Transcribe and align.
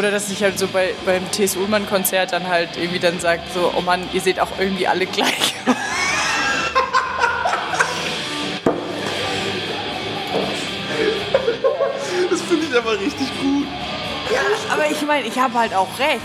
oder 0.00 0.10
dass 0.10 0.30
ich 0.30 0.42
halt 0.42 0.58
so 0.58 0.66
bei, 0.66 0.94
beim 1.04 1.30
T.S. 1.30 1.58
Ullmann-Konzert 1.58 2.32
dann 2.32 2.48
halt 2.48 2.70
irgendwie 2.78 2.98
dann 2.98 3.20
sagt, 3.20 3.52
so, 3.52 3.70
oh 3.76 3.82
Mann, 3.82 4.08
ihr 4.14 4.22
seht 4.22 4.40
auch 4.40 4.48
irgendwie 4.58 4.86
alle 4.86 5.04
gleich 5.04 5.54
aus. 5.66 5.74
Das 12.30 12.40
finde 12.40 12.64
ich 12.70 12.78
aber 12.78 12.92
richtig 12.92 13.28
gut. 13.42 13.66
Ja, 14.32 14.40
aber 14.72 14.90
ich 14.90 15.02
meine, 15.06 15.26
ich 15.26 15.38
habe 15.38 15.52
halt 15.52 15.74
auch 15.74 15.98
recht. 15.98 16.22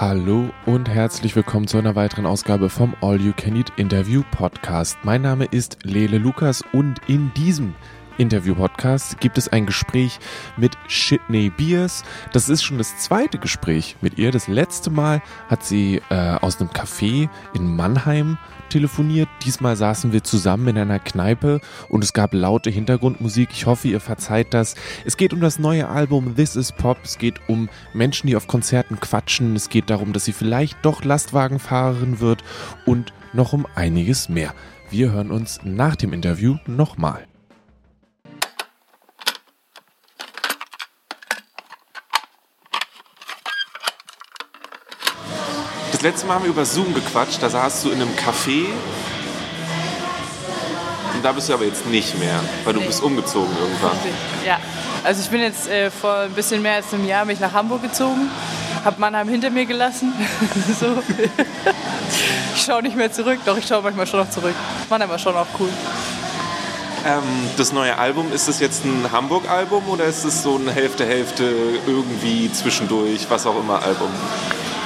Hallo 0.00 0.50
und 0.66 0.88
herzlich 0.88 1.36
willkommen 1.36 1.68
zu 1.68 1.78
einer 1.78 1.94
weiteren 1.94 2.26
Ausgabe 2.26 2.70
vom 2.70 2.96
All 3.02 3.20
You 3.20 3.32
Can 3.36 3.54
Eat 3.54 3.72
Interview 3.76 4.22
Podcast. 4.32 4.98
Mein 5.04 5.22
Name 5.22 5.44
ist 5.44 5.78
Lele 5.82 6.18
Lukas 6.18 6.64
und 6.72 7.00
in 7.08 7.32
diesem 7.34 7.74
Interview-Podcast 8.18 9.20
gibt 9.20 9.38
es 9.38 9.48
ein 9.48 9.64
Gespräch 9.64 10.18
mit 10.56 10.76
Shitney 10.88 11.50
Beers. 11.50 12.04
Das 12.32 12.48
ist 12.48 12.62
schon 12.62 12.78
das 12.78 12.98
zweite 12.98 13.38
Gespräch 13.38 13.96
mit 14.00 14.18
ihr. 14.18 14.30
Das 14.30 14.48
letzte 14.48 14.90
Mal 14.90 15.22
hat 15.48 15.64
sie 15.64 16.02
äh, 16.10 16.36
aus 16.40 16.60
einem 16.60 16.70
Café 16.70 17.28
in 17.54 17.74
Mannheim 17.74 18.36
telefoniert. 18.68 19.28
Diesmal 19.44 19.76
saßen 19.76 20.12
wir 20.12 20.24
zusammen 20.24 20.68
in 20.68 20.78
einer 20.78 20.98
Kneipe 20.98 21.60
und 21.88 22.04
es 22.04 22.12
gab 22.12 22.34
laute 22.34 22.70
Hintergrundmusik. 22.70 23.50
Ich 23.52 23.66
hoffe, 23.66 23.88
ihr 23.88 24.00
verzeiht 24.00 24.52
das. 24.52 24.74
Es 25.04 25.16
geht 25.16 25.32
um 25.32 25.40
das 25.40 25.58
neue 25.58 25.88
Album 25.88 26.34
This 26.34 26.56
is 26.56 26.72
Pop. 26.72 26.98
Es 27.04 27.18
geht 27.18 27.40
um 27.48 27.68
Menschen, 27.94 28.26
die 28.26 28.36
auf 28.36 28.46
Konzerten 28.46 29.00
quatschen. 29.00 29.56
Es 29.56 29.68
geht 29.68 29.90
darum, 29.90 30.12
dass 30.12 30.24
sie 30.24 30.32
vielleicht 30.32 30.78
doch 30.82 31.04
Lastwagenfahrerin 31.04 32.20
wird 32.20 32.42
und 32.84 33.12
noch 33.32 33.52
um 33.52 33.66
einiges 33.74 34.28
mehr. 34.28 34.54
Wir 34.90 35.12
hören 35.12 35.30
uns 35.30 35.60
nach 35.64 35.96
dem 35.96 36.12
Interview 36.12 36.56
nochmal. 36.66 37.27
Das 45.98 46.04
letzte 46.04 46.26
Mal 46.28 46.34
haben 46.34 46.44
wir 46.44 46.50
über 46.50 46.64
Zoom 46.64 46.94
gequatscht. 46.94 47.42
Da 47.42 47.50
saßt 47.50 47.84
du 47.84 47.90
in 47.90 48.00
einem 48.00 48.14
Café. 48.14 48.66
Und 51.12 51.24
da 51.24 51.32
bist 51.32 51.48
du 51.48 51.54
aber 51.54 51.64
jetzt 51.64 51.84
nicht 51.86 52.16
mehr, 52.20 52.38
weil 52.62 52.72
du 52.74 52.78
Nee. 52.78 52.86
bist 52.86 53.02
umgezogen 53.02 53.50
irgendwann. 53.60 53.98
Ja, 54.46 54.58
also 55.02 55.20
ich 55.22 55.28
bin 55.28 55.40
jetzt 55.40 55.68
äh, 55.68 55.90
vor 55.90 56.18
ein 56.18 56.30
bisschen 56.30 56.62
mehr 56.62 56.74
als 56.74 56.94
einem 56.94 57.04
Jahr 57.04 57.24
mich 57.24 57.40
nach 57.40 57.52
Hamburg 57.52 57.82
gezogen, 57.82 58.30
habe 58.84 59.00
Mannheim 59.00 59.28
hinter 59.28 59.50
mir 59.50 59.66
gelassen. 59.66 60.12
so. 60.80 61.02
Ich 62.54 62.62
schaue 62.62 62.84
nicht 62.84 62.94
mehr 62.94 63.10
zurück, 63.10 63.40
doch 63.44 63.58
ich 63.58 63.66
schaue 63.66 63.82
manchmal 63.82 64.06
schon 64.06 64.20
noch 64.20 64.30
zurück. 64.30 64.54
Mannheim 64.88 65.10
war 65.10 65.18
schon 65.18 65.34
auch 65.36 65.46
cool. 65.58 65.68
Ähm, 67.04 67.22
das 67.56 67.72
neue 67.72 67.98
Album, 67.98 68.32
ist 68.32 68.46
das 68.46 68.60
jetzt 68.60 68.84
ein 68.84 69.10
Hamburg-Album 69.10 69.88
oder 69.88 70.04
ist 70.04 70.22
es 70.24 70.44
so 70.44 70.54
ein 70.58 70.68
Hälfte-Hälfte 70.68 71.52
irgendwie 71.88 72.52
zwischendurch, 72.52 73.26
was 73.28 73.46
auch 73.46 73.58
immer 73.58 73.82
Album? 73.82 74.10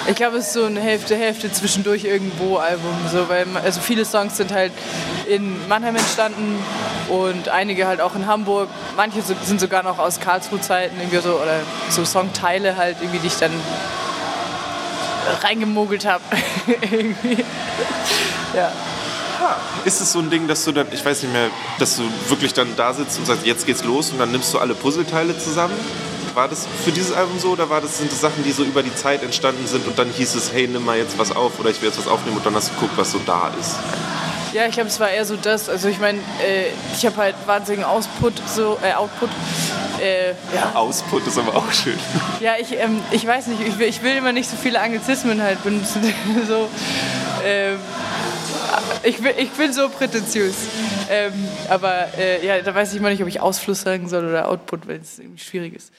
Ich 0.08 0.16
glaube, 0.16 0.38
es 0.38 0.48
ist 0.48 0.52
so 0.54 0.64
eine 0.64 0.80
Hälfte, 0.80 1.16
Hälfte 1.16 1.52
zwischendurch 1.52 2.04
irgendwo 2.04 2.56
Album. 2.56 2.94
So, 3.10 3.28
weil, 3.28 3.46
also 3.62 3.80
viele 3.80 4.04
Songs 4.04 4.36
sind 4.36 4.52
halt 4.52 4.72
in 5.28 5.68
Mannheim 5.68 5.94
entstanden 5.96 6.58
und 7.08 7.48
einige 7.48 7.86
halt 7.86 8.00
auch 8.00 8.14
in 8.16 8.26
Hamburg. 8.26 8.68
Manche 8.96 9.22
sind 9.22 9.60
sogar 9.60 9.82
noch 9.82 9.98
aus 9.98 10.18
Karlsruhe-Zeiten 10.18 10.96
irgendwie 10.98 11.18
so, 11.18 11.34
oder 11.34 11.60
so 11.88 12.04
Songteile 12.04 12.76
halt 12.76 12.96
irgendwie, 13.00 13.20
die 13.20 13.28
ich 13.28 13.36
dann 13.36 13.52
reingemogelt 15.42 16.04
habe. 16.04 16.22
Ja. 18.54 18.70
Ist 19.84 20.00
es 20.02 20.12
so 20.12 20.18
ein 20.18 20.28
Ding, 20.30 20.46
dass 20.46 20.64
du 20.64 20.72
dann, 20.72 20.86
ich 20.92 21.02
weiß 21.04 21.22
nicht 21.22 21.32
mehr, 21.32 21.48
dass 21.78 21.96
du 21.96 22.02
wirklich 22.28 22.52
dann 22.52 22.76
da 22.76 22.92
sitzt 22.92 23.18
und 23.18 23.26
sagst, 23.26 23.46
jetzt 23.46 23.66
geht's 23.66 23.82
los 23.82 24.10
und 24.10 24.18
dann 24.18 24.30
nimmst 24.30 24.52
du 24.52 24.58
alle 24.58 24.74
Puzzleteile 24.74 25.36
zusammen? 25.38 25.74
War 26.34 26.48
das 26.48 26.66
für 26.84 26.92
dieses 26.92 27.12
Album 27.12 27.38
so 27.38 27.50
oder 27.50 27.68
war 27.68 27.80
das, 27.80 27.98
sind 27.98 28.10
das 28.10 28.20
Sachen, 28.20 28.42
die 28.44 28.52
so 28.52 28.64
über 28.64 28.82
die 28.82 28.94
Zeit 28.94 29.22
entstanden 29.22 29.66
sind 29.66 29.86
und 29.86 29.98
dann 29.98 30.08
hieß 30.08 30.34
es, 30.34 30.52
hey, 30.52 30.66
nimm 30.66 30.84
mal 30.84 30.96
jetzt 30.96 31.18
was 31.18 31.34
auf 31.34 31.58
oder 31.58 31.70
ich 31.70 31.80
will 31.82 31.88
jetzt 31.88 31.98
was 31.98 32.08
aufnehmen 32.08 32.36
und 32.36 32.46
dann 32.46 32.54
hast 32.54 32.70
du 32.70 32.74
geguckt, 32.74 32.92
was 32.96 33.12
so 33.12 33.20
da 33.26 33.52
ist? 33.60 33.76
Ja, 34.52 34.66
ich 34.66 34.72
glaube, 34.72 34.88
es 34.88 35.00
war 35.00 35.10
eher 35.10 35.24
so 35.24 35.36
das. 35.36 35.70
Also 35.70 35.88
ich 35.88 35.98
meine, 35.98 36.18
äh, 36.18 36.66
ich 36.94 37.06
habe 37.06 37.16
halt 37.16 37.34
wahnsinnigen 37.46 37.84
Output, 37.84 38.34
so, 38.46 38.78
äh, 38.82 38.92
Output. 38.92 39.30
Äh, 39.98 40.32
ja. 40.54 40.74
Output 40.74 41.26
ist 41.26 41.38
aber 41.38 41.56
auch 41.56 41.72
schön. 41.72 41.98
Ja, 42.40 42.52
ich, 42.60 42.72
ähm, 42.78 43.00
ich 43.12 43.26
weiß 43.26 43.46
nicht, 43.46 43.62
ich 43.62 43.78
will, 43.78 43.88
ich 43.88 44.02
will 44.02 44.14
immer 44.14 44.32
nicht 44.32 44.50
so 44.50 44.56
viele 44.56 44.80
Anglizismen 44.80 45.42
halt 45.42 45.62
benutzen. 45.64 46.02
so, 46.46 46.68
ähm, 47.44 47.78
ich, 49.04 49.18
bin, 49.18 49.32
ich 49.38 49.50
bin 49.50 49.72
so 49.72 49.88
prätentiös. 49.88 50.54
Ähm, 51.08 51.32
aber 51.70 52.08
äh, 52.18 52.44
ja, 52.46 52.60
da 52.60 52.74
weiß 52.74 52.92
ich 52.92 52.98
immer 52.98 53.08
nicht, 53.08 53.22
ob 53.22 53.28
ich 53.28 53.40
Ausfluss 53.40 53.80
sagen 53.80 54.08
soll 54.08 54.28
oder 54.28 54.48
Output, 54.48 54.86
weil 54.86 54.96
es 54.96 55.18
irgendwie 55.18 55.42
schwierig 55.42 55.74
ist. 55.74 55.92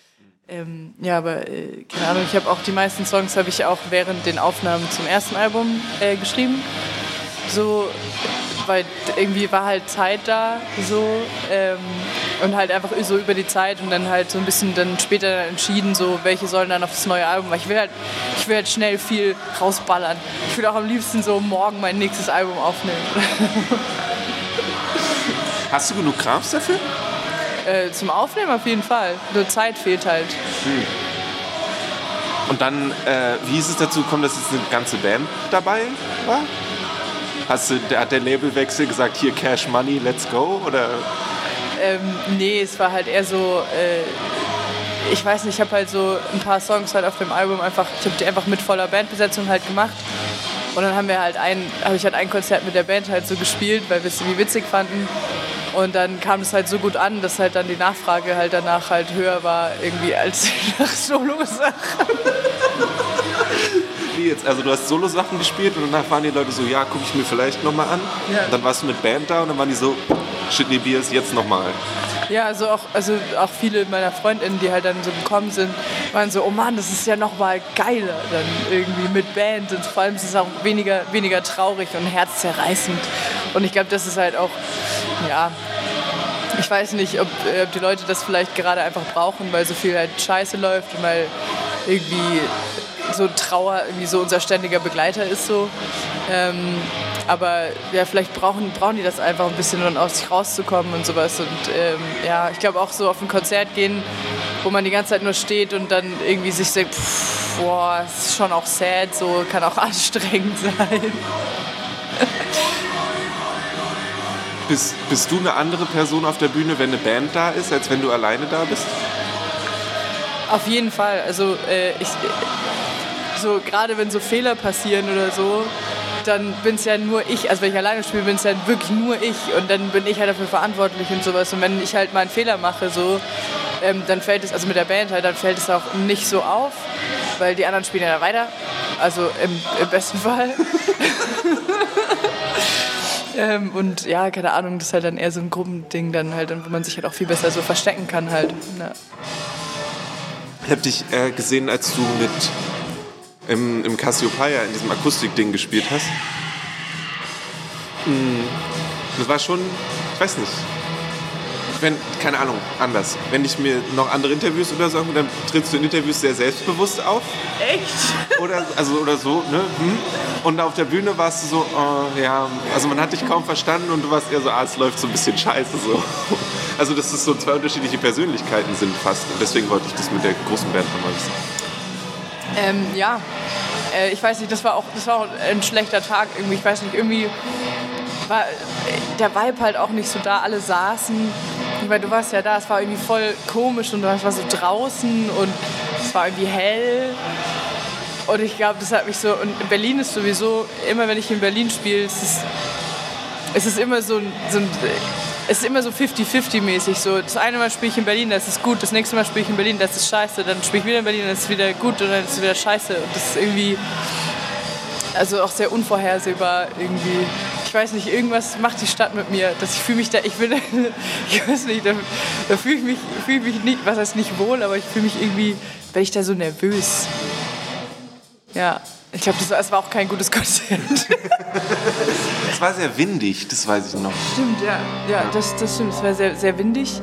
Ähm, 0.49 0.93
ja, 0.99 1.19
aber 1.19 1.47
äh, 1.47 1.83
keine 1.83 2.07
Ahnung, 2.07 2.23
ich 2.27 2.35
habe 2.35 2.49
auch 2.49 2.61
die 2.63 2.71
meisten 2.71 3.05
Songs 3.05 3.37
habe 3.37 3.49
ich 3.49 3.63
auch 3.63 3.77
während 3.89 4.25
den 4.25 4.39
Aufnahmen 4.39 4.89
zum 4.91 5.07
ersten 5.07 5.37
Album 5.37 5.79
äh, 6.01 6.17
geschrieben. 6.17 6.61
So, 7.49 7.89
weil 8.67 8.85
irgendwie 9.15 9.51
war 9.51 9.65
halt 9.65 9.89
Zeit 9.89 10.21
da, 10.25 10.61
so 10.87 11.03
ähm, 11.51 11.77
und 12.43 12.55
halt 12.55 12.71
einfach 12.71 12.89
so 13.01 13.17
über 13.17 13.33
die 13.33 13.47
Zeit 13.47 13.81
und 13.81 13.89
dann 13.89 14.09
halt 14.09 14.31
so 14.31 14.37
ein 14.37 14.45
bisschen 14.45 14.75
dann 14.75 14.99
später 14.99 15.27
entschieden, 15.27 15.95
so 15.95 16.19
welche 16.23 16.47
sollen 16.47 16.69
dann 16.69 16.83
auf 16.83 16.91
das 16.91 17.05
neue 17.05 17.25
Album, 17.25 17.49
weil 17.49 17.59
ich 17.59 17.69
will 17.69 17.77
halt, 17.77 17.91
ich 18.37 18.47
will 18.47 18.57
halt 18.57 18.67
schnell 18.67 18.97
viel 18.97 19.35
rausballern. 19.59 20.17
Ich 20.49 20.57
will 20.57 20.65
auch 20.65 20.75
am 20.75 20.87
liebsten 20.87 21.23
so 21.23 21.39
morgen 21.39 21.79
mein 21.79 21.97
nächstes 21.97 22.29
Album 22.29 22.57
aufnehmen. 22.57 22.97
Hast 25.71 25.91
du 25.91 25.95
genug 25.95 26.17
Krams 26.17 26.51
dafür? 26.51 26.77
Äh, 27.65 27.91
zum 27.91 28.09
Aufnehmen 28.09 28.51
auf 28.51 28.65
jeden 28.65 28.83
Fall. 28.83 29.13
Nur 29.33 29.47
Zeit 29.47 29.77
fehlt 29.77 30.05
halt. 30.05 30.25
Und 32.49 32.61
dann, 32.61 32.91
äh, 33.05 33.35
wie 33.45 33.57
ist 33.57 33.69
es 33.69 33.77
dazu 33.77 34.01
gekommen, 34.03 34.23
dass 34.23 34.35
jetzt 34.35 34.51
eine 34.51 34.61
ganze 34.69 34.97
Band 34.97 35.27
dabei 35.51 35.81
war? 36.25 36.41
Hast 37.47 37.71
du, 37.71 37.75
hat 37.97 38.11
der 38.11 38.19
Labelwechsel 38.19 38.85
gesagt, 38.87 39.17
hier 39.17 39.31
Cash 39.33 39.67
Money, 39.67 39.99
let's 40.03 40.29
go? 40.29 40.61
Oder 40.65 40.89
Ähm, 41.81 41.99
nee, 42.37 42.61
es 42.61 42.79
war 42.79 42.91
halt 42.91 43.07
eher 43.07 43.23
so, 43.23 43.61
äh, 43.77 44.03
ich 45.11 45.23
weiß 45.23 45.43
nicht, 45.43 45.55
ich 45.55 45.61
habe 45.61 45.71
halt 45.71 45.89
so 45.89 46.17
ein 46.31 46.39
paar 46.39 46.59
Songs 46.59 46.95
halt 46.95 47.05
auf 47.05 47.17
dem 47.17 47.31
Album 47.31 47.59
einfach, 47.59 47.85
ich 47.99 48.05
habe 48.05 48.15
die 48.17 48.25
einfach 48.25 48.47
mit 48.47 48.61
voller 48.61 48.87
Bandbesetzung 48.87 49.47
halt 49.47 49.65
gemacht. 49.67 49.93
Und 50.75 50.83
dann 50.83 50.95
haben 50.95 51.07
wir 51.07 51.19
halt 51.21 51.37
ein, 51.37 51.63
habe 51.83 51.95
ich 51.95 52.03
halt 52.03 52.15
ein 52.15 52.29
Konzert 52.29 52.65
mit 52.65 52.73
der 52.73 52.83
Band 52.83 53.09
halt 53.09 53.27
so 53.27 53.35
gespielt, 53.35 53.83
weil 53.89 54.01
wir 54.03 54.07
es 54.07 54.21
irgendwie 54.21 54.39
witzig 54.39 54.63
fanden. 54.65 55.07
Und 55.73 55.95
dann 55.95 56.19
kam 56.19 56.41
es 56.41 56.53
halt 56.53 56.67
so 56.67 56.77
gut 56.77 56.95
an, 56.95 57.21
dass 57.21 57.39
halt 57.39 57.55
dann 57.55 57.67
die 57.67 57.75
Nachfrage 57.75 58.35
halt 58.35 58.53
danach 58.53 58.89
halt 58.89 59.13
höher 59.13 59.43
war 59.43 59.71
irgendwie 59.81 60.15
als 60.15 60.47
nach 60.79 60.87
Solo-Sachen. 60.87 61.73
wie 64.15 64.29
jetzt? 64.29 64.45
Also 64.45 64.61
du 64.61 64.71
hast 64.71 64.87
Solo-Sachen 64.87 65.39
gespielt 65.39 65.75
und 65.77 65.91
danach 65.91 66.09
waren 66.09 66.23
die 66.23 66.29
Leute 66.29 66.51
so, 66.51 66.63
ja, 66.63 66.85
gucke 66.85 67.03
ich 67.03 67.15
mir 67.15 67.23
vielleicht 67.23 67.63
nochmal 67.63 67.87
an. 67.87 68.01
Ja. 68.31 68.45
Und 68.45 68.53
dann 68.53 68.63
warst 68.63 68.83
du 68.83 68.87
mit 68.87 69.01
Band 69.01 69.29
da 69.29 69.41
und 69.41 69.49
dann 69.49 69.57
waren 69.57 69.69
die 69.69 69.75
so, 69.75 69.95
Shitney 70.51 70.77
Beers, 70.77 71.11
jetzt 71.11 71.33
nochmal. 71.33 71.65
Ja, 72.29 72.45
also 72.45 72.69
auch, 72.69 72.81
also 72.93 73.13
auch 73.39 73.49
viele 73.49 73.85
meiner 73.85 74.11
Freundinnen, 74.11 74.59
die 74.59 74.71
halt 74.71 74.85
dann 74.85 74.95
so 75.03 75.11
gekommen 75.11 75.51
sind, 75.51 75.73
waren 76.13 76.31
so, 76.31 76.43
oh 76.43 76.49
Mann, 76.49 76.75
das 76.77 76.89
ist 76.91 77.07
ja 77.07 77.15
noch 77.15 77.37
mal 77.37 77.59
geiler 77.75 78.21
dann 78.31 78.45
irgendwie 78.71 79.09
mit 79.09 79.33
Band 79.33 79.71
und 79.71 79.85
vor 79.85 80.03
allem 80.03 80.15
ist 80.15 80.23
es 80.23 80.35
auch 80.35 80.47
weniger, 80.63 81.01
weniger 81.11 81.41
traurig 81.43 81.89
und 81.97 82.05
herzzerreißend. 82.05 82.99
Und 83.53 83.63
ich 83.63 83.71
glaube, 83.71 83.89
das 83.89 84.05
ist 84.07 84.17
halt 84.17 84.35
auch, 84.35 84.49
ja, 85.27 85.51
ich 86.59 86.69
weiß 86.69 86.93
nicht, 86.93 87.19
ob, 87.19 87.27
äh, 87.45 87.63
ob 87.63 87.71
die 87.71 87.79
Leute 87.79 88.03
das 88.07 88.23
vielleicht 88.23 88.55
gerade 88.55 88.81
einfach 88.81 89.01
brauchen, 89.13 89.51
weil 89.51 89.65
so 89.65 89.73
viel 89.73 89.97
halt 89.97 90.09
Scheiße 90.19 90.57
läuft 90.57 90.93
und 90.95 91.03
weil 91.03 91.27
irgendwie 91.87 92.41
so 93.13 93.27
Trauer 93.27 93.83
irgendwie 93.87 94.05
so 94.05 94.19
unser 94.19 94.39
ständiger 94.39 94.79
Begleiter 94.79 95.25
ist 95.25 95.47
so. 95.47 95.69
Ähm, 96.31 96.75
aber 97.27 97.67
ja, 97.91 98.05
vielleicht 98.05 98.33
brauchen, 98.33 98.71
brauchen 98.71 98.97
die 98.97 99.03
das 99.03 99.19
einfach 99.19 99.47
ein 99.47 99.55
bisschen, 99.55 99.85
um 99.85 99.97
aus 99.97 100.19
sich 100.19 100.29
rauszukommen 100.29 100.93
und 100.93 101.05
sowas. 101.05 101.39
Und 101.39 101.47
ähm, 101.75 101.99
ja, 102.25 102.49
ich 102.49 102.59
glaube 102.59 102.79
auch 102.79 102.91
so 102.91 103.09
auf 103.09 103.21
ein 103.21 103.27
Konzert 103.27 103.73
gehen, 103.75 104.03
wo 104.63 104.69
man 104.69 104.83
die 104.83 104.91
ganze 104.91 105.11
Zeit 105.11 105.23
nur 105.23 105.33
steht 105.33 105.73
und 105.73 105.91
dann 105.91 106.05
irgendwie 106.27 106.51
sich 106.51 106.71
denkt, 106.71 106.93
pff, 106.95 107.59
boah, 107.59 108.05
ist 108.05 108.35
schon 108.35 108.51
auch 108.51 108.65
sad, 108.65 109.15
so 109.15 109.45
kann 109.51 109.63
auch 109.63 109.77
anstrengend 109.77 110.57
sein. 110.59 111.13
Bist, 114.67 114.95
bist 115.09 115.29
du 115.29 115.39
eine 115.39 115.53
andere 115.53 115.85
Person 115.85 116.25
auf 116.25 116.37
der 116.37 116.47
Bühne, 116.47 116.79
wenn 116.79 116.89
eine 116.89 116.97
Band 116.97 117.35
da 117.35 117.49
ist, 117.49 117.71
als 117.73 117.89
wenn 117.89 118.01
du 118.01 118.11
alleine 118.11 118.45
da 118.49 118.63
bist? 118.63 118.85
Auf 120.51 120.67
jeden 120.67 120.91
Fall. 120.91 121.21
Also 121.25 121.57
äh, 121.69 121.91
ich, 121.99 122.07
so 123.41 123.59
gerade 123.65 123.97
wenn 123.97 124.09
so 124.09 124.19
Fehler 124.19 124.55
passieren 124.55 125.11
oder 125.11 125.31
so, 125.31 125.65
dann 126.27 126.53
bin 126.63 126.75
es 126.75 126.85
ja 126.85 126.97
nur 126.97 127.27
ich. 127.29 127.49
Also 127.49 127.61
wenn 127.61 127.71
ich 127.71 127.77
alleine 127.77 128.03
spiele, 128.03 128.23
bin 128.23 128.35
es 128.35 128.43
ja 128.43 128.53
wirklich 128.65 128.91
nur 128.91 129.21
ich 129.21 129.35
und 129.57 129.69
dann 129.69 129.89
bin 129.89 130.05
ich 130.07 130.19
halt 130.19 130.29
dafür 130.29 130.47
verantwortlich 130.47 131.09
und 131.09 131.23
sowas. 131.23 131.53
Und 131.53 131.61
wenn 131.61 131.81
ich 131.81 131.95
halt 131.95 132.13
mal 132.13 132.21
einen 132.21 132.29
Fehler 132.29 132.57
mache, 132.57 132.89
so, 132.89 133.19
ähm, 133.83 134.03
dann 134.07 134.21
fällt 134.21 134.43
es, 134.43 134.53
also 134.53 134.67
mit 134.67 134.75
der 134.75 134.85
Band 134.85 135.11
halt, 135.11 135.25
dann 135.25 135.35
fällt 135.35 135.57
es 135.57 135.69
auch 135.69 135.93
nicht 136.07 136.27
so 136.27 136.41
auf, 136.41 136.73
weil 137.39 137.55
die 137.55 137.65
anderen 137.65 137.83
spielen 137.83 138.03
ja 138.03 138.13
dann 138.13 138.21
weiter. 138.21 138.47
Also 138.99 139.29
im, 139.43 139.61
im 139.81 139.89
besten 139.89 140.17
Fall. 140.17 140.49
Ähm, 143.35 143.71
und 143.73 144.05
ja, 144.05 144.29
keine 144.29 144.53
Ahnung, 144.53 144.77
das 144.77 144.89
ist 144.89 144.93
halt 144.93 145.05
dann 145.05 145.17
eher 145.17 145.31
so 145.31 145.39
ein 145.39 145.49
Gruppending 145.49 146.11
dann 146.11 146.35
halt, 146.35 146.51
wo 146.51 146.69
man 146.69 146.83
sich 146.83 146.95
halt 146.95 147.05
auch 147.05 147.13
viel 147.13 147.27
besser 147.27 147.49
so 147.51 147.61
verstecken 147.61 148.07
kann 148.07 148.29
halt. 148.29 148.53
Ja. 148.79 148.91
Ich 150.65 150.71
habe 150.71 150.81
dich 150.81 151.03
äh, 151.11 151.31
gesehen, 151.31 151.69
als 151.69 151.95
du 151.95 152.01
mit 152.01 152.29
im, 153.47 153.83
im 153.83 153.97
Cassiopeia 153.97 154.63
in 154.63 154.73
diesem 154.73 154.91
Akustikding 154.91 155.51
gespielt 155.51 155.85
hast. 155.89 156.05
Hm, 158.05 158.43
das 159.17 159.27
war 159.27 159.39
schon, 159.39 159.59
ich 160.13 160.19
weiß 160.19 160.37
nicht, 160.37 160.51
wenn, 161.83 161.97
keine 162.21 162.39
Ahnung, 162.39 162.55
anders. 162.79 163.17
Wenn 163.29 163.43
ich 163.43 163.59
mir 163.59 163.81
noch 163.95 164.09
andere 164.09 164.31
Interviews 164.33 164.71
oder 164.71 164.89
so, 164.89 165.05
dann 165.13 165.27
trittst 165.51 165.73
du 165.73 165.77
in 165.77 165.83
Interviews 165.83 166.21
sehr 166.21 166.33
selbstbewusst 166.33 167.05
auf. 167.05 167.21
Echt? 167.59 168.39
Oder, 168.39 168.65
also, 168.77 168.93
oder 168.93 169.17
so, 169.17 169.43
ne? 169.51 169.59
Hm? 169.79 169.97
Und 170.43 170.59
auf 170.61 170.73
der 170.73 170.85
Bühne 170.85 171.17
warst 171.17 171.43
du 171.43 171.47
so, 171.47 171.65
oh, 171.75 172.19
ja, 172.19 172.47
also 172.73 172.87
man 172.87 172.99
hat 172.99 173.11
dich 173.11 173.27
kaum 173.27 173.43
verstanden 173.43 173.91
und 173.91 174.01
du 174.01 174.09
warst 174.09 174.31
eher 174.31 174.41
so, 174.41 174.49
ah, 174.49 174.63
es 174.63 174.77
läuft 174.77 174.97
so 174.97 175.07
ein 175.07 175.11
bisschen 175.11 175.37
scheiße 175.37 175.77
so. 175.85 176.01
Also, 176.77 176.95
dass 176.95 177.13
es 177.13 177.23
so 177.23 177.35
zwei 177.35 177.53
unterschiedliche 177.53 177.97
Persönlichkeiten 177.97 178.73
sind 178.75 178.95
fast. 178.97 179.23
Und 179.31 179.41
deswegen 179.41 179.69
wollte 179.69 179.85
ich 179.87 179.93
das 179.93 180.09
mit 180.09 180.23
der 180.23 180.33
großen 180.47 180.71
Band 180.71 180.85
nochmal 180.95 181.13
wissen. 181.15 181.62
Ähm, 182.57 182.85
ja, 182.95 183.19
äh, 183.95 184.09
ich 184.11 184.21
weiß 184.21 184.39
nicht, 184.39 184.51
das 184.51 184.63
war, 184.63 184.75
auch, 184.75 184.83
das 184.93 185.07
war 185.07 185.21
auch 185.21 185.27
ein 185.49 185.63
schlechter 185.63 186.01
Tag 186.01 186.27
irgendwie. 186.35 186.55
Ich 186.55 186.65
weiß 186.65 186.81
nicht, 186.83 186.93
irgendwie 186.93 187.29
war 188.27 188.41
äh, 188.41 189.17
der 189.19 189.33
Vibe 189.33 189.61
halt 189.61 189.77
auch 189.77 189.89
nicht 189.89 190.09
so 190.09 190.19
da. 190.19 190.39
Alle 190.39 190.59
saßen 190.59 191.31
weil 191.89 191.99
du 191.99 192.09
warst 192.09 192.33
ja 192.33 192.41
da, 192.41 192.57
es 192.57 192.69
war 192.69 192.81
irgendwie 192.81 193.01
voll 193.01 193.33
komisch 193.47 193.93
und 193.93 194.01
du 194.01 194.07
warst 194.07 194.37
so 194.37 194.43
draußen 194.49 195.29
und 195.29 195.49
es 195.99 196.13
war 196.13 196.27
irgendwie 196.27 196.45
hell. 196.45 197.09
Und 198.27 198.41
ich 198.41 198.55
glaube, 198.55 198.77
das 198.79 198.91
hat 198.91 199.05
mich 199.05 199.17
so. 199.17 199.33
Und 199.33 199.59
in 199.59 199.67
Berlin 199.67 199.99
ist 199.99 200.13
sowieso, 200.13 200.65
immer 200.89 201.07
wenn 201.07 201.17
ich 201.17 201.29
in 201.29 201.39
Berlin 201.39 201.69
spiele, 201.69 202.05
es 202.05 202.23
ist, 202.23 202.41
es 203.53 203.77
immer 203.77 204.01
so, 204.01 204.21
so 204.49 204.59
ein. 204.59 204.69
Es 205.47 205.59
ist 205.59 205.65
immer 205.65 205.83
so 205.83 205.89
50-50-mäßig. 205.89 206.95
So, 206.95 207.21
das 207.21 207.37
eine 207.37 207.57
Mal 207.57 207.69
spiele 207.69 207.91
ich 207.91 207.97
in 207.97 208.05
Berlin, 208.05 208.29
das 208.29 208.47
ist 208.47 208.63
gut. 208.63 208.81
Das 208.81 208.91
nächste 208.91 209.15
Mal 209.15 209.25
spiele 209.25 209.41
ich 209.41 209.49
in 209.49 209.55
Berlin, 209.55 209.77
das 209.77 209.95
ist 209.95 210.07
scheiße. 210.07 210.43
Dann 210.43 210.61
spiele 210.63 210.79
ich 210.79 210.85
wieder 210.85 210.99
in 210.99 211.05
Berlin, 211.05 211.23
das 211.27 211.39
ist 211.39 211.49
wieder 211.49 211.73
gut 211.73 212.01
und 212.01 212.09
dann 212.09 212.23
ist 212.23 212.33
es 212.33 212.41
wieder 212.41 212.55
scheiße. 212.55 212.95
Und 212.95 213.15
das 213.15 213.29
ist 213.29 213.37
irgendwie. 213.37 213.77
Also 215.15 215.43
auch 215.43 215.51
sehr 215.51 215.71
unvorhersehbar 215.71 216.69
irgendwie 216.79 217.25
ich 217.73 217.79
weiß 217.79 217.93
nicht, 217.93 218.07
irgendwas 218.07 218.59
macht 218.59 218.79
die 218.81 218.85
Stadt 218.85 219.15
mit 219.15 219.31
mir, 219.31 219.51
dass 219.59 219.73
ich 219.73 219.81
fühle 219.81 219.97
mich 219.97 220.11
da, 220.11 220.19
ich 220.19 220.37
will, 220.37 220.53
ich 221.31 221.47
weiß 221.47 221.65
nicht, 221.65 221.83
da, 221.83 221.93
da 222.47 222.55
fühle 222.55 222.75
ich 222.75 222.83
mich, 222.83 222.97
fühl 223.25 223.39
mich 223.39 223.63
nicht, 223.63 223.83
was 223.83 223.97
heißt 223.97 224.15
nicht 224.15 224.37
wohl, 224.37 224.61
aber 224.61 224.77
ich 224.77 224.83
fühle 224.83 225.05
mich 225.05 225.19
irgendwie, 225.19 225.55
bin 225.91 226.03
ich 226.03 226.11
da 226.11 226.21
so 226.21 226.35
nervös. 226.35 227.07
Ja, 228.53 228.79
ich 229.13 229.21
glaube, 229.21 229.37
das, 229.47 229.71
war 229.71 229.79
auch 229.79 229.89
kein 229.89 230.07
gutes 230.09 230.31
Konzert. 230.31 230.79
es 232.51 232.59
war 232.59 232.73
sehr 232.73 232.97
windig, 232.97 233.47
das 233.47 233.67
weiß 233.67 233.93
ich 233.93 233.99
noch. 234.01 234.11
Stimmt, 234.33 234.61
ja, 234.61 234.79
ja, 235.09 235.23
das, 235.31 235.55
das 235.55 235.75
stimmt, 235.75 235.93
es 235.93 236.03
war 236.03 236.13
sehr, 236.13 236.35
sehr 236.35 236.57
windig 236.57 236.99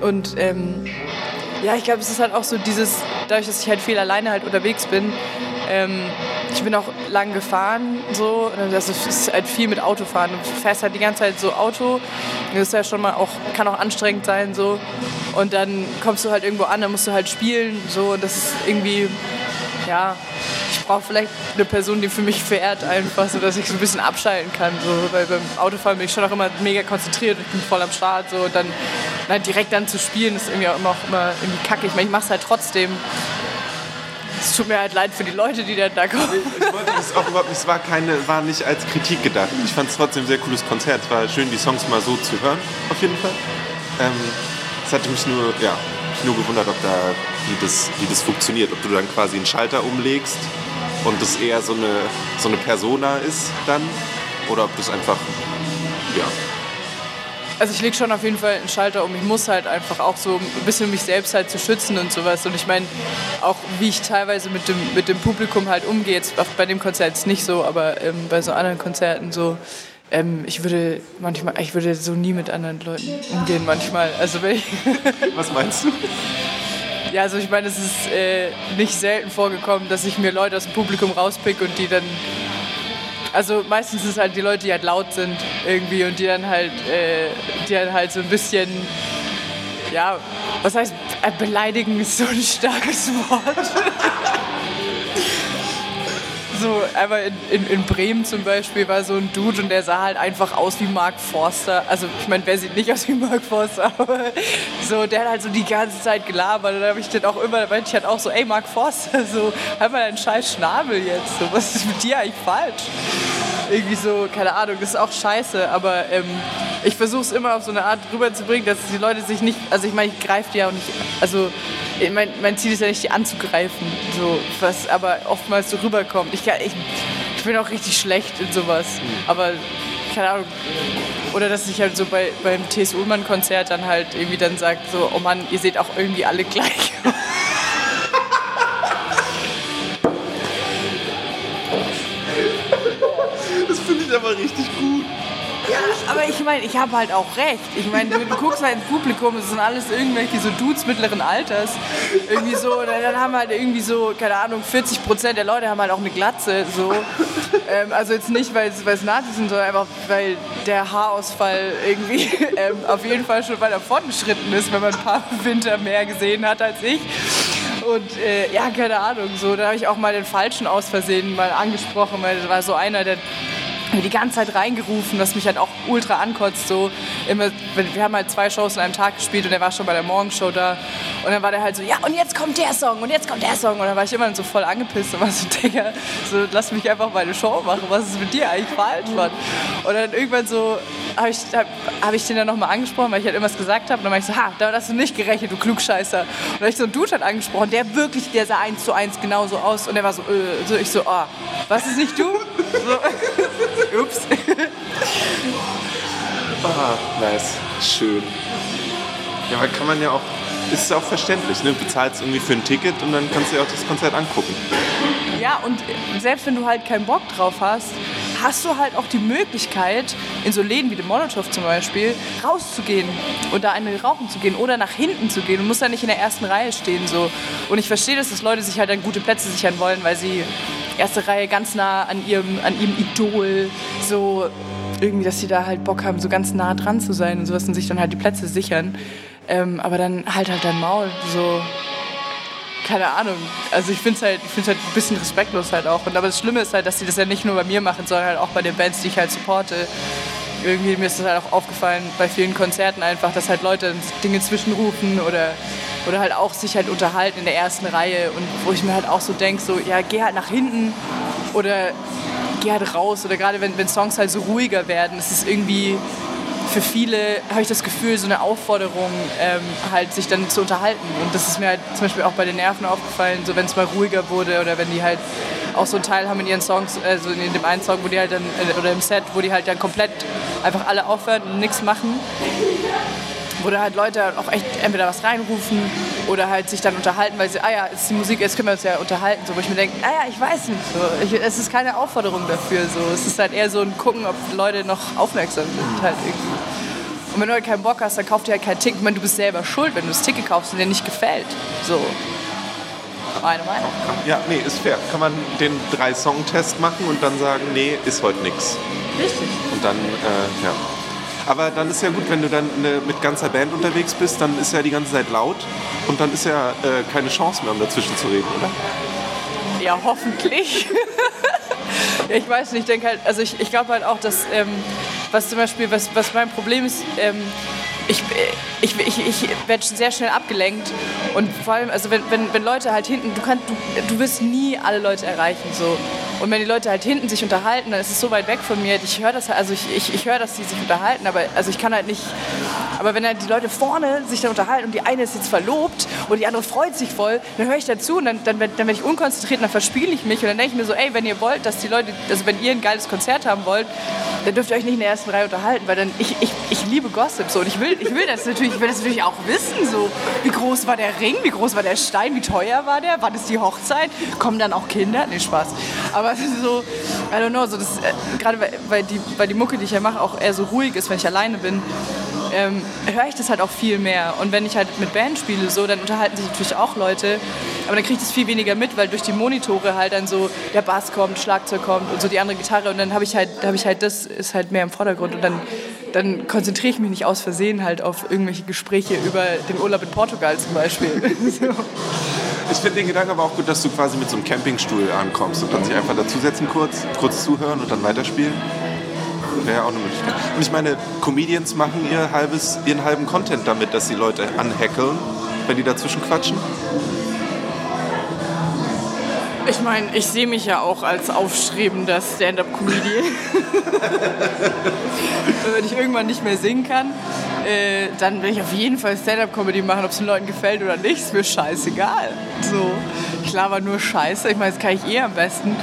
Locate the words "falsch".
112.44-112.84, 188.76-189.10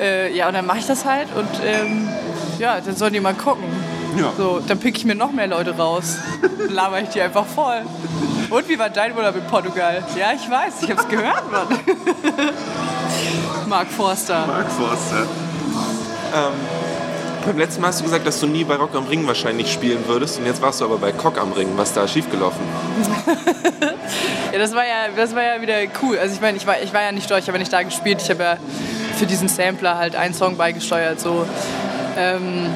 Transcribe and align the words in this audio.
Äh, 0.00 0.36
ja, 0.36 0.48
und 0.48 0.54
dann 0.54 0.66
mache 0.66 0.78
ich 0.78 0.86
das 0.86 1.04
halt 1.04 1.28
und 1.34 1.48
ähm, 1.64 2.08
ja, 2.58 2.80
dann 2.80 2.96
sollen 2.96 3.12
die 3.12 3.20
mal 3.20 3.34
gucken. 3.34 3.64
Ja. 4.18 4.32
So, 4.36 4.60
dann 4.66 4.78
pick 4.78 4.96
ich 4.96 5.04
mir 5.04 5.14
noch 5.14 5.32
mehr 5.32 5.46
Leute 5.46 5.76
raus. 5.76 6.16
Dann 6.58 6.74
laber 6.74 7.00
ich 7.00 7.08
die 7.10 7.20
einfach 7.20 7.46
voll. 7.46 7.82
Und 8.50 8.68
wie 8.68 8.78
war 8.78 8.90
dein 8.90 9.16
Urlaub 9.16 9.34
in 9.36 9.44
Portugal? 9.44 10.04
Ja, 10.18 10.32
ich 10.32 10.48
weiß, 10.50 10.82
ich 10.82 10.90
hab's 10.90 11.08
gehört, 11.08 11.50
Mann. 11.50 11.66
Mark 13.68 13.88
Forster. 13.88 14.46
Mark 14.46 14.70
Forster. 14.70 15.26
Ähm, 16.34 16.52
beim 17.44 17.58
letzten 17.58 17.80
Mal 17.80 17.88
hast 17.88 18.00
du 18.00 18.04
gesagt, 18.04 18.26
dass 18.26 18.38
du 18.40 18.46
nie 18.46 18.64
bei 18.64 18.76
Rock 18.76 18.94
am 18.94 19.06
Ring 19.06 19.26
wahrscheinlich 19.26 19.72
spielen 19.72 20.06
würdest 20.06 20.38
und 20.38 20.46
jetzt 20.46 20.62
warst 20.62 20.80
du 20.80 20.84
aber 20.84 20.98
bei 20.98 21.12
Cock 21.12 21.40
am 21.40 21.52
Ring. 21.52 21.70
Was 21.76 21.92
da 21.92 22.06
schiefgelaufen? 22.06 22.60
ja, 24.52 24.58
das 24.58 24.74
war 24.74 24.84
ja, 24.84 25.08
das 25.16 25.34
war 25.34 25.42
ja 25.42 25.60
wieder 25.60 25.76
cool. 26.02 26.18
Also 26.18 26.34
ich 26.34 26.40
meine, 26.40 26.56
ich 26.56 26.66
war, 26.66 26.80
ich 26.80 26.92
war 26.92 27.02
ja 27.02 27.12
nicht 27.12 27.30
dort, 27.30 27.40
ich 27.40 27.48
habe 27.48 27.56
ja 27.56 27.60
nicht 27.60 27.72
da 27.72 27.82
gespielt. 27.82 28.20
Ich 28.22 28.30
habe 28.30 28.42
ja 28.42 28.56
für 29.18 29.26
diesen 29.26 29.48
Sampler 29.48 29.98
halt 29.98 30.14
einen 30.14 30.34
Song 30.34 30.56
beigesteuert. 30.56 31.20
So. 31.20 31.46
Ähm, 32.16 32.66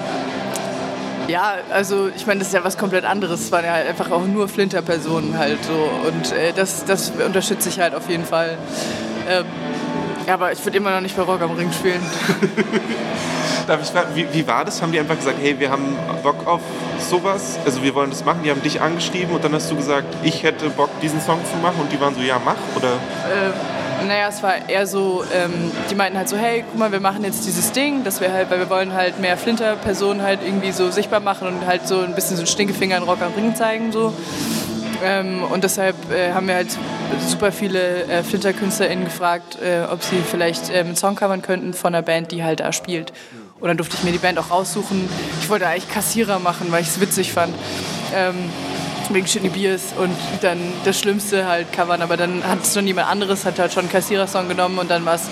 ja, 1.28 1.54
also 1.72 2.08
ich 2.14 2.26
meine, 2.26 2.38
das 2.38 2.48
ist 2.48 2.54
ja 2.54 2.64
was 2.64 2.78
komplett 2.78 3.04
anderes. 3.04 3.40
Es 3.40 3.52
waren 3.52 3.64
ja 3.64 3.72
halt 3.72 3.88
einfach 3.88 4.10
auch 4.10 4.24
nur 4.24 4.48
Flinter-Personen 4.48 5.36
halt 5.36 5.58
so. 5.64 6.08
Und 6.08 6.32
äh, 6.32 6.52
das, 6.54 6.84
das 6.84 7.10
unterstütze 7.10 7.68
ich 7.68 7.80
halt 7.80 7.94
auf 7.94 8.08
jeden 8.08 8.24
Fall. 8.24 8.56
Ähm, 9.28 9.44
ja, 10.26 10.34
aber 10.34 10.52
ich 10.52 10.64
würde 10.64 10.76
immer 10.76 10.90
noch 10.90 11.00
nicht 11.00 11.16
bei 11.16 11.22
Rock 11.22 11.40
am 11.42 11.52
Ring 11.52 11.70
spielen. 11.72 12.00
Darf 13.66 13.82
ich 13.82 13.88
fragen, 13.88 14.14
wie, 14.14 14.26
wie 14.32 14.46
war 14.46 14.64
das? 14.64 14.80
Haben 14.80 14.92
die 14.92 15.00
einfach 15.00 15.16
gesagt, 15.16 15.38
hey, 15.40 15.58
wir 15.58 15.70
haben 15.70 15.96
Bock 16.22 16.46
auf 16.46 16.60
sowas, 17.00 17.58
also 17.64 17.82
wir 17.82 17.94
wollen 17.94 18.10
das 18.10 18.24
machen, 18.24 18.40
die 18.44 18.50
haben 18.50 18.62
dich 18.62 18.80
angeschrieben 18.80 19.34
und 19.34 19.44
dann 19.44 19.52
hast 19.52 19.70
du 19.70 19.76
gesagt, 19.76 20.06
ich 20.22 20.42
hätte 20.42 20.70
Bock, 20.70 20.90
diesen 21.00 21.20
Song 21.20 21.40
zu 21.44 21.56
machen 21.58 21.80
und 21.80 21.92
die 21.92 22.00
waren 22.00 22.14
so, 22.14 22.20
ja, 22.22 22.40
mach, 22.44 22.56
oder? 22.76 22.88
Äh, 22.88 23.75
naja, 24.06 24.28
es 24.28 24.42
war 24.42 24.68
eher 24.68 24.86
so, 24.86 25.24
ähm, 25.34 25.70
die 25.90 25.94
meinten 25.94 26.18
halt 26.18 26.28
so, 26.28 26.36
hey, 26.36 26.64
guck 26.68 26.78
mal, 26.78 26.92
wir 26.92 27.00
machen 27.00 27.24
jetzt 27.24 27.46
dieses 27.46 27.72
Ding, 27.72 28.04
dass 28.04 28.20
wir 28.20 28.32
halt, 28.32 28.50
weil 28.50 28.58
wir 28.58 28.70
wollen 28.70 28.92
halt 28.92 29.20
mehr 29.20 29.36
Flinter-Personen 29.36 30.22
halt 30.22 30.40
irgendwie 30.44 30.72
so 30.72 30.90
sichtbar 30.90 31.20
machen 31.20 31.48
und 31.48 31.66
halt 31.66 31.86
so 31.86 32.00
ein 32.00 32.14
bisschen 32.14 32.36
so 32.36 32.42
einen 32.42 32.46
Stinkefinger 32.46 32.96
in 32.96 33.02
Rock 33.02 33.22
am 33.22 33.32
Ring 33.34 33.54
zeigen, 33.54 33.92
so. 33.92 34.12
Ähm, 35.04 35.42
und 35.44 35.64
deshalb 35.64 35.94
äh, 36.10 36.32
haben 36.32 36.48
wir 36.48 36.54
halt 36.54 36.68
super 37.26 37.52
viele 37.52 38.04
äh, 38.04 38.22
Flinter-KünstlerInnen 38.22 39.04
gefragt, 39.04 39.58
äh, 39.62 39.82
ob 39.90 40.02
sie 40.02 40.16
vielleicht 40.28 40.70
ähm, 40.70 40.86
einen 40.86 40.96
Song 40.96 41.16
covern 41.16 41.42
könnten 41.42 41.74
von 41.74 41.94
einer 41.94 42.02
Band, 42.02 42.32
die 42.32 42.42
halt 42.44 42.60
da 42.60 42.72
spielt. 42.72 43.12
Und 43.60 43.68
dann 43.68 43.76
durfte 43.76 43.96
ich 43.96 44.04
mir 44.04 44.12
die 44.12 44.18
Band 44.18 44.38
auch 44.38 44.50
raussuchen. 44.50 45.08
Ich 45.40 45.48
wollte 45.48 45.66
eigentlich 45.66 45.88
Kassierer 45.90 46.38
machen, 46.38 46.70
weil 46.70 46.82
ich 46.82 46.88
es 46.88 47.00
witzig 47.00 47.32
fand. 47.32 47.54
Ähm, 48.14 48.34
wegen 49.14 49.26
Shitney 49.26 49.48
Beers 49.48 49.94
und 49.98 50.16
dann 50.40 50.58
das 50.84 50.98
Schlimmste 50.98 51.46
halt 51.46 51.72
covern. 51.72 52.02
Aber 52.02 52.16
dann 52.16 52.46
hat 52.46 52.62
es 52.62 52.74
schon 52.74 52.86
jemand 52.86 53.08
anderes, 53.08 53.44
hat 53.44 53.58
halt 53.58 53.72
schon 53.72 53.84
einen 53.84 53.92
Kassierer-Song 53.92 54.48
genommen 54.48 54.78
und 54.78 54.90
dann 54.90 55.04
war 55.04 55.14
es 55.14 55.22